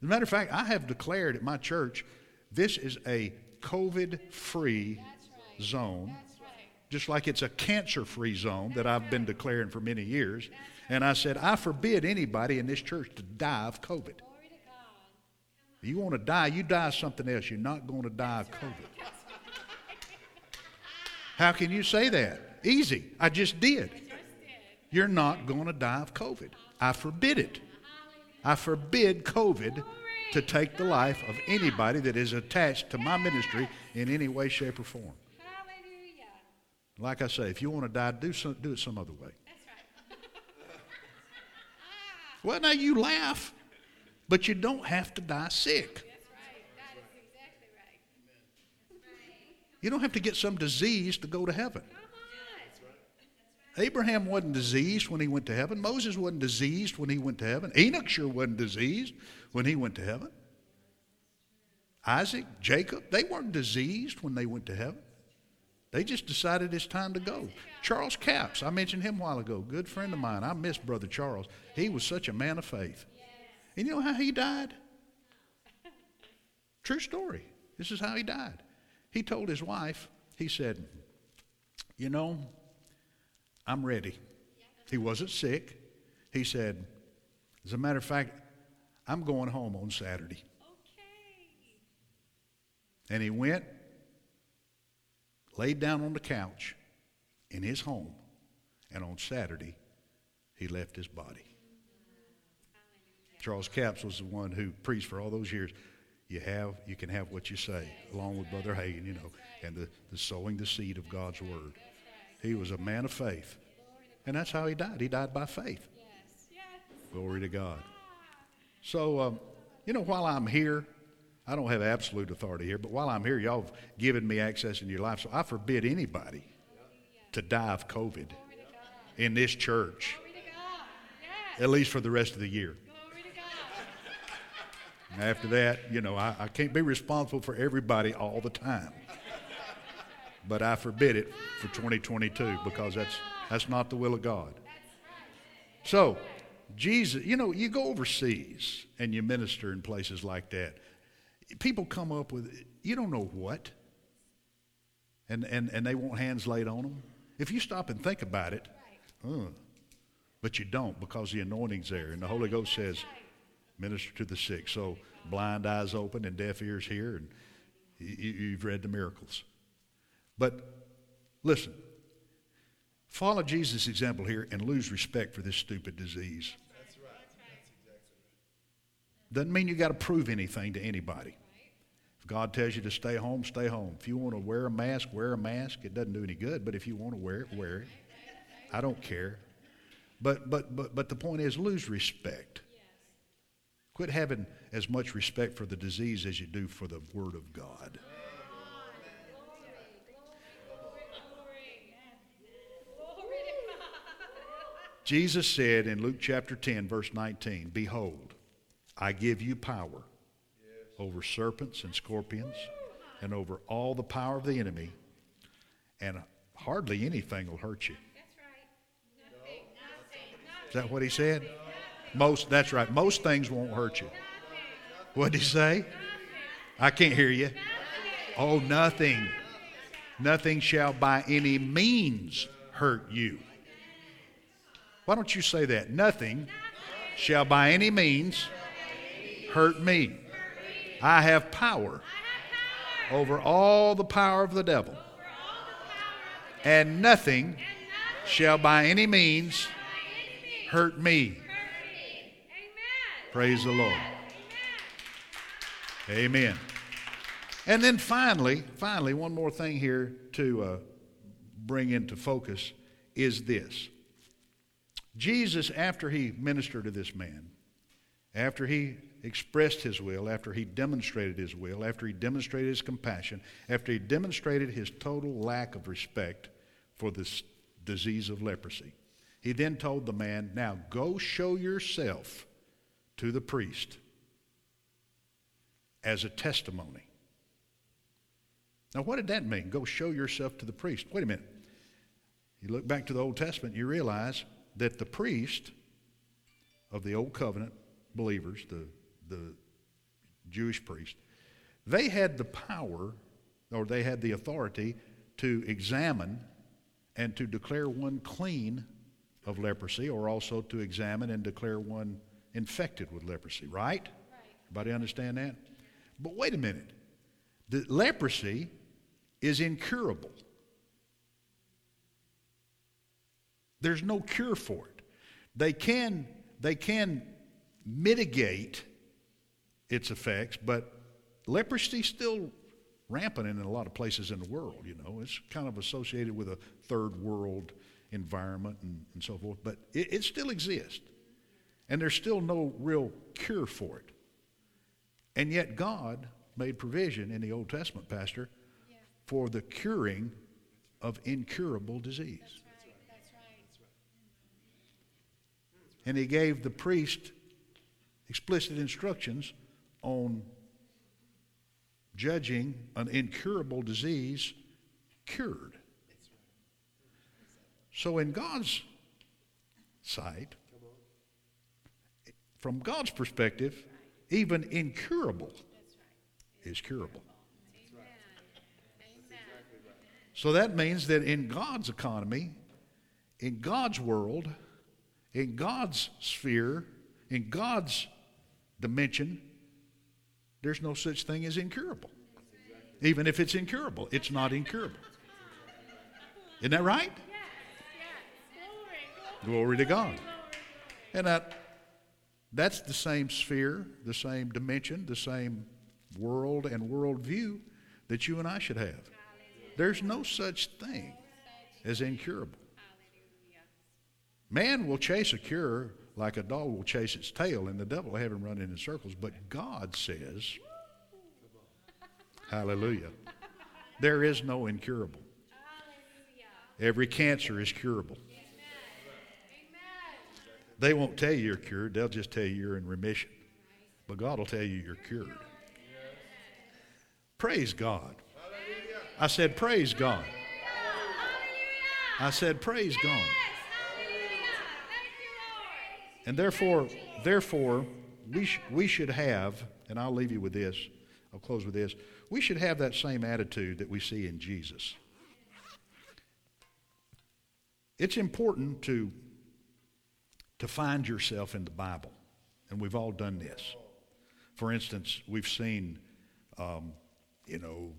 [0.00, 2.06] As a matter of fact, I have declared at my church
[2.50, 4.98] this is a COVID free
[5.60, 6.14] zone,
[6.88, 10.48] just like it's a cancer free zone that I've been declaring for many years.
[10.88, 14.14] And I said, I forbid anybody in this church to die of COVID.
[15.82, 17.50] You want to die, you die of something else.
[17.50, 19.04] You're not going to die of COVID.
[21.36, 22.40] How can you say that?
[22.64, 23.04] Easy.
[23.18, 23.90] I just did.
[24.90, 26.50] You're not going to die of COVID.
[26.80, 27.60] I forbid it.
[28.44, 29.84] I forbid COVID
[30.32, 34.48] to take the life of anybody that is attached to my ministry in any way,
[34.48, 35.12] shape, or form.
[35.38, 36.24] Hallelujah.
[36.98, 39.30] Like I say, if you want to die, do, some, do it some other way.
[39.46, 39.66] That's
[40.10, 40.20] right.
[42.42, 43.52] Well, now you laugh,
[44.28, 45.94] but you don't have to die sick.
[45.94, 46.64] That's right.
[46.76, 48.00] That is exactly right.
[49.82, 51.82] You don't have to get some disease to go to heaven.
[53.78, 55.80] Abraham wasn't diseased when he went to heaven.
[55.80, 57.72] Moses wasn't diseased when he went to heaven.
[57.76, 59.14] Enoch sure wasn't diseased
[59.52, 60.28] when he went to heaven.
[62.06, 65.00] Isaac, Jacob, they weren't diseased when they went to heaven.
[65.92, 67.48] They just decided it's time to go.
[67.82, 70.44] Charles Capps, I mentioned him a while ago, good friend of mine.
[70.44, 71.46] I miss Brother Charles.
[71.74, 73.06] He was such a man of faith.
[73.76, 74.74] And you know how he died?
[76.82, 77.44] True story.
[77.76, 78.62] This is how he died.
[79.10, 80.84] He told his wife, he said,
[81.96, 82.38] You know,
[83.70, 84.18] I'm ready.
[84.90, 85.80] He wasn't sick.
[86.32, 86.84] He said,
[87.64, 88.32] As a matter of fact,
[89.06, 90.42] I'm going home on Saturday.
[90.60, 91.04] Okay.
[93.10, 93.62] And he went,
[95.56, 96.74] laid down on the couch
[97.52, 98.12] in his home,
[98.92, 99.76] and on Saturday,
[100.56, 101.44] he left his body.
[103.40, 105.70] Charles Capps was the one who preached for all those years.
[106.26, 109.30] You have, you can have what you say, along with Brother Hagin, you know,
[109.62, 111.74] and the, the sowing the seed of God's word.
[112.42, 113.56] He was a man of faith.
[114.26, 115.00] And that's how he died.
[115.00, 115.86] He died by faith.
[115.96, 116.46] Yes.
[116.50, 117.00] Yes.
[117.12, 117.78] Glory to God.
[118.82, 119.40] So, um,
[119.86, 120.86] you know, while I'm here,
[121.46, 124.82] I don't have absolute authority here, but while I'm here, y'all have given me access
[124.82, 125.20] in your life.
[125.20, 126.44] So I forbid anybody
[127.32, 128.28] to die of COVID
[129.16, 130.16] in this church,
[131.58, 132.76] at least for the rest of the year.
[135.18, 138.92] After that, you know, I, I can't be responsible for everybody all the time.
[140.48, 143.16] But I forbid it for 2022 because that's,
[143.50, 144.54] that's not the will of God.
[145.82, 146.16] So,
[146.76, 150.76] Jesus, you know, you go overseas and you minister in places like that.
[151.58, 153.70] People come up with, you don't know what,
[155.28, 157.02] and, and, and they want hands laid on them.
[157.38, 158.68] If you stop and think about it,
[159.26, 159.48] uh,
[160.42, 162.12] but you don't because the anointing's there.
[162.12, 163.04] And the Holy Ghost says,
[163.78, 164.68] minister to the sick.
[164.68, 164.96] So
[165.28, 167.28] blind eyes open and deaf ears hear, and
[167.98, 169.42] you, you've read the miracles.
[170.38, 170.60] But
[171.42, 171.72] listen,
[173.10, 176.54] follow Jesus' example here and lose respect for this stupid disease.
[176.72, 177.12] That's right.
[179.32, 181.36] Doesn't mean you got to prove anything to anybody.
[182.20, 183.96] If God tells you to stay home, stay home.
[184.00, 185.80] If you want to wear a mask, wear a mask.
[185.82, 187.88] It doesn't do any good, but if you want to wear it, wear it.
[188.72, 189.38] I don't care.
[190.22, 192.60] But but but but the point is lose respect.
[193.94, 197.52] Quit having as much respect for the disease as you do for the word of
[197.52, 197.98] God.
[205.10, 208.32] Jesus said in Luke chapter 10, verse 19, Behold,
[208.96, 210.04] I give you power
[211.00, 212.54] over serpents and scorpions
[213.20, 214.92] and over all the power of the enemy,
[216.00, 216.22] and
[216.54, 217.96] hardly anything will hurt you.
[220.68, 221.42] Is that what he said?
[222.14, 222.88] Most, that's right.
[222.92, 224.08] Most things won't hurt you.
[225.14, 225.84] What did he say?
[226.78, 227.50] I can't hear you.
[228.38, 229.28] Oh, nothing.
[230.20, 233.40] Nothing shall by any means hurt you.
[235.10, 235.90] Why don't you say that?
[235.90, 236.46] Nothing
[237.16, 238.46] shall by any means
[239.52, 240.12] hurt me.
[241.02, 242.00] I have power
[243.10, 244.96] over all the power of the devil.
[246.62, 247.56] And nothing
[248.24, 249.66] shall by any means
[250.70, 251.38] hurt me.
[253.32, 254.00] Praise the Lord.
[256.08, 256.54] Amen.
[257.66, 260.76] And then finally, finally, one more thing here to uh,
[261.66, 262.72] bring into focus
[263.16, 263.88] is this.
[265.20, 267.50] Jesus, after he ministered to this man,
[268.34, 273.42] after he expressed his will, after he demonstrated his will, after he demonstrated his compassion,
[273.68, 276.48] after he demonstrated his total lack of respect
[276.96, 277.42] for this
[277.84, 278.94] disease of leprosy,
[279.42, 282.46] he then told the man, Now go show yourself
[283.18, 283.98] to the priest
[286.02, 287.04] as a testimony.
[288.94, 289.68] Now, what did that mean?
[289.68, 291.04] Go show yourself to the priest.
[291.12, 291.44] Wait a minute.
[292.62, 294.46] You look back to the Old Testament, you realize
[294.80, 295.72] that the priest
[296.90, 297.74] of the Old Covenant
[298.14, 298.88] believers, the,
[299.28, 299.54] the
[300.48, 301.16] Jewish priest,
[301.86, 303.14] they had the power
[303.70, 304.96] or they had the authority
[305.36, 306.40] to examine
[307.14, 308.86] and to declare one clean
[309.44, 312.18] of leprosy or also to examine and declare one
[312.54, 314.08] infected with leprosy, right?
[314.70, 315.56] Everybody understand that?
[316.18, 316.92] But wait a minute.
[317.68, 318.70] The leprosy
[319.42, 320.30] is incurable.
[323.80, 325.02] There's no cure for it.
[325.56, 326.26] They can,
[326.60, 327.22] they can
[327.86, 328.84] mitigate
[329.88, 330.92] its effects, but
[331.46, 332.50] leprosy is still
[333.08, 335.20] rampant in a lot of places in the world, you know.
[335.20, 337.72] It's kind of associated with a third world
[338.12, 341.00] environment and, and so forth, but it, it still exists.
[341.88, 344.12] And there's still no real cure for it.
[345.34, 348.48] And yet God made provision in the Old Testament, Pastor,
[349.26, 350.30] for the curing
[351.00, 352.40] of incurable disease.
[352.42, 352.94] That's right.
[353.08, 353.40] That's right.
[356.06, 357.32] And he gave the priest
[358.28, 359.52] explicit instructions
[360.02, 360.42] on
[362.16, 364.52] judging an incurable disease
[365.26, 365.74] cured.
[367.92, 368.82] So, in God's
[370.02, 370.54] sight,
[372.60, 373.84] from God's perspective,
[374.30, 375.50] even incurable
[376.62, 377.22] is curable.
[380.34, 382.52] So that means that in God's economy,
[383.40, 384.48] in God's world,
[385.32, 386.84] in God's sphere,
[387.28, 388.06] in God's
[388.80, 389.40] dimension,
[390.62, 392.10] there's no such thing as incurable.
[393.02, 394.96] Even if it's incurable, it's not incurable.
[396.60, 397.12] Isn't that right?
[399.44, 400.16] Glory to God.
[401.14, 401.54] And that,
[402.52, 405.64] that's the same sphere, the same dimension, the same
[406.18, 407.60] world and worldview
[408.08, 409.08] that you and I should have.
[409.78, 411.14] There's no such thing
[411.84, 412.59] as incurable.
[414.50, 418.12] Man will chase a cure like a dog will chase its tail, and the devil
[418.12, 419.14] will have him running in circles.
[419.14, 420.58] But God says,
[422.50, 423.10] Hallelujah,
[424.00, 425.20] there is no incurable.
[426.78, 428.18] Every cancer is curable.
[430.78, 433.30] They won't tell you you're cured, they'll just tell you you're in remission.
[434.06, 435.30] But God will tell you you're cured.
[437.38, 438.16] Praise God.
[439.18, 440.24] I said, Praise God.
[442.18, 443.12] I said, Praise God.
[443.12, 443.50] Yes.
[444.00, 444.46] Hallelujah.
[444.88, 446.09] Thank you, Lord.
[446.26, 446.88] And therefore,
[447.24, 447.86] therefore,
[448.32, 450.76] we, sh- we should have, and I'll leave you with this,
[451.32, 451.94] I'll close with this.
[452.28, 454.94] We should have that same attitude that we see in Jesus.
[457.98, 459.12] It's important to,
[460.58, 462.12] to find yourself in the Bible,
[462.70, 463.76] and we've all done this.
[464.54, 465.98] For instance, we've seen,
[466.58, 466.92] um,
[467.46, 467.92] you know,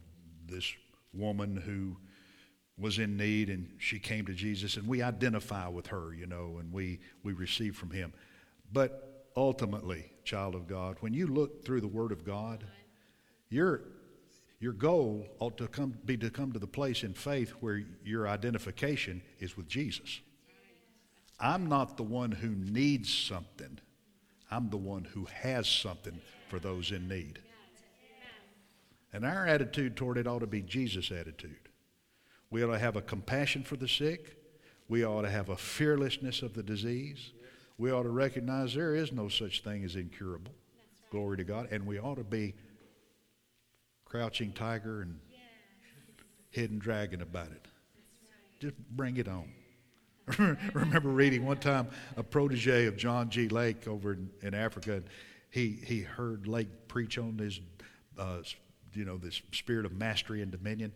[0.48, 0.74] this
[1.14, 1.98] woman who
[2.82, 6.58] was in need and she came to Jesus and we identify with her, you know,
[6.60, 8.12] and we, we receive from him.
[8.74, 12.66] But ultimately, child of God, when you look through the Word of God,
[13.50, 13.84] your,
[14.60, 18.28] your goal ought to come, be to come to the place in faith where your
[18.28, 20.20] identification is with Jesus.
[21.40, 23.80] I'm not the one who needs something.
[24.50, 26.20] I'm the one who has something
[26.50, 27.40] for those in need.
[29.14, 31.71] And our attitude toward it ought to be Jesus' attitude.
[32.52, 34.36] We ought to have a compassion for the sick.
[34.90, 37.32] We ought to have a fearlessness of the disease.
[37.78, 40.52] We ought to recognize there is no such thing as incurable.
[41.12, 41.70] Glory to God.
[41.72, 42.54] And we ought to be
[44.06, 45.18] crouching tiger and
[46.50, 47.68] hidden dragon about it.
[48.60, 49.50] Just bring it on.
[50.74, 51.88] remember reading one time
[52.18, 53.48] a protege of John G.
[53.48, 55.02] Lake over in, in Africa.
[55.50, 57.62] He, he heard Lake preach on his,
[58.18, 58.40] uh,
[58.94, 60.92] you know, this spirit of mastery and dominion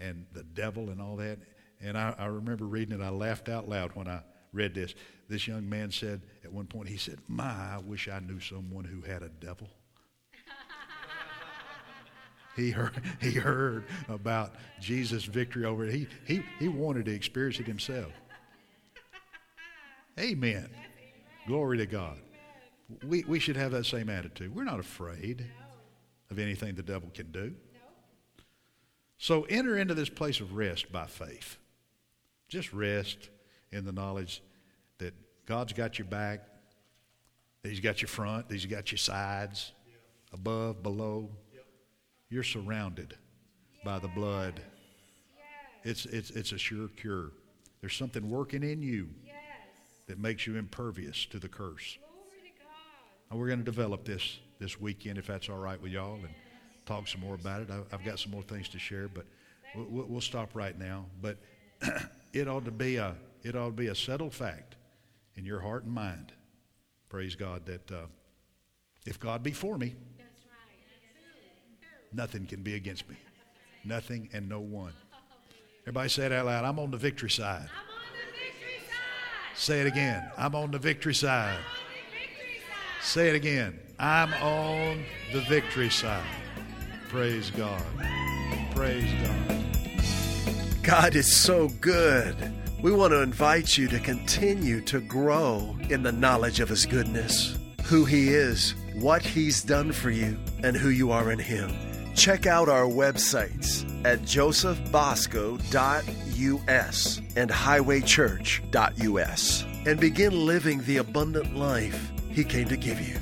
[0.00, 1.38] and the devil and all that.
[1.80, 3.02] And I, I remember reading it.
[3.02, 4.22] I laughed out loud when I
[4.52, 4.94] read this.
[5.28, 8.84] This young man said at one point, he said, My, I wish I knew someone
[8.84, 9.68] who had a devil.
[12.56, 15.94] he heard, he heard about Jesus' victory over it.
[15.94, 18.12] He, he, he wanted to experience it himself.
[20.20, 20.68] Amen.
[21.46, 22.18] Glory to God.
[23.06, 24.54] We, we should have that same attitude.
[24.54, 25.46] We're not afraid
[26.30, 27.54] of anything the devil can do.
[29.22, 31.56] So enter into this place of rest by faith.
[32.48, 33.30] Just rest
[33.70, 34.42] in the knowledge
[34.98, 35.14] that
[35.46, 36.40] God's got your back,
[37.62, 39.74] that He's got your front, that He's got your sides,
[40.32, 41.30] above, below.
[42.30, 43.14] You're surrounded
[43.84, 44.60] by the blood.
[45.84, 47.30] It's, it's, it's a sure cure.
[47.80, 49.08] There's something working in you
[50.08, 51.96] that makes you impervious to the curse.
[53.30, 56.34] And we're going to develop this this weekend, if that's all right with y'all, and
[56.86, 57.68] talk some more about it.
[57.70, 59.24] I, have got some more things to share, but
[59.74, 61.06] we'll, we'll stop right now.
[61.20, 61.38] But
[62.32, 64.76] it ought to be a it ought to be a settled fact
[65.34, 66.32] in your heart and mind.
[67.08, 68.06] Praise God that uh,
[69.04, 69.94] if God be for me,
[72.12, 73.16] nothing can be against me.
[73.84, 74.92] Nothing and no one.
[75.82, 76.64] Everybody say it out loud.
[76.64, 77.68] I'm on the victory side.
[79.54, 80.30] Say it again.
[80.38, 81.58] I'm on the victory side.
[83.00, 83.78] Say it again.
[83.98, 86.41] I'm on the victory side.
[87.12, 87.84] Praise God.
[88.74, 89.36] Praise God.
[90.82, 92.34] God is so good.
[92.80, 97.58] We want to invite you to continue to grow in the knowledge of His goodness,
[97.84, 101.70] who He is, what He's done for you, and who you are in Him.
[102.14, 112.42] Check out our websites at josephbosco.us and highwaychurch.us and begin living the abundant life He
[112.42, 113.18] came to give you.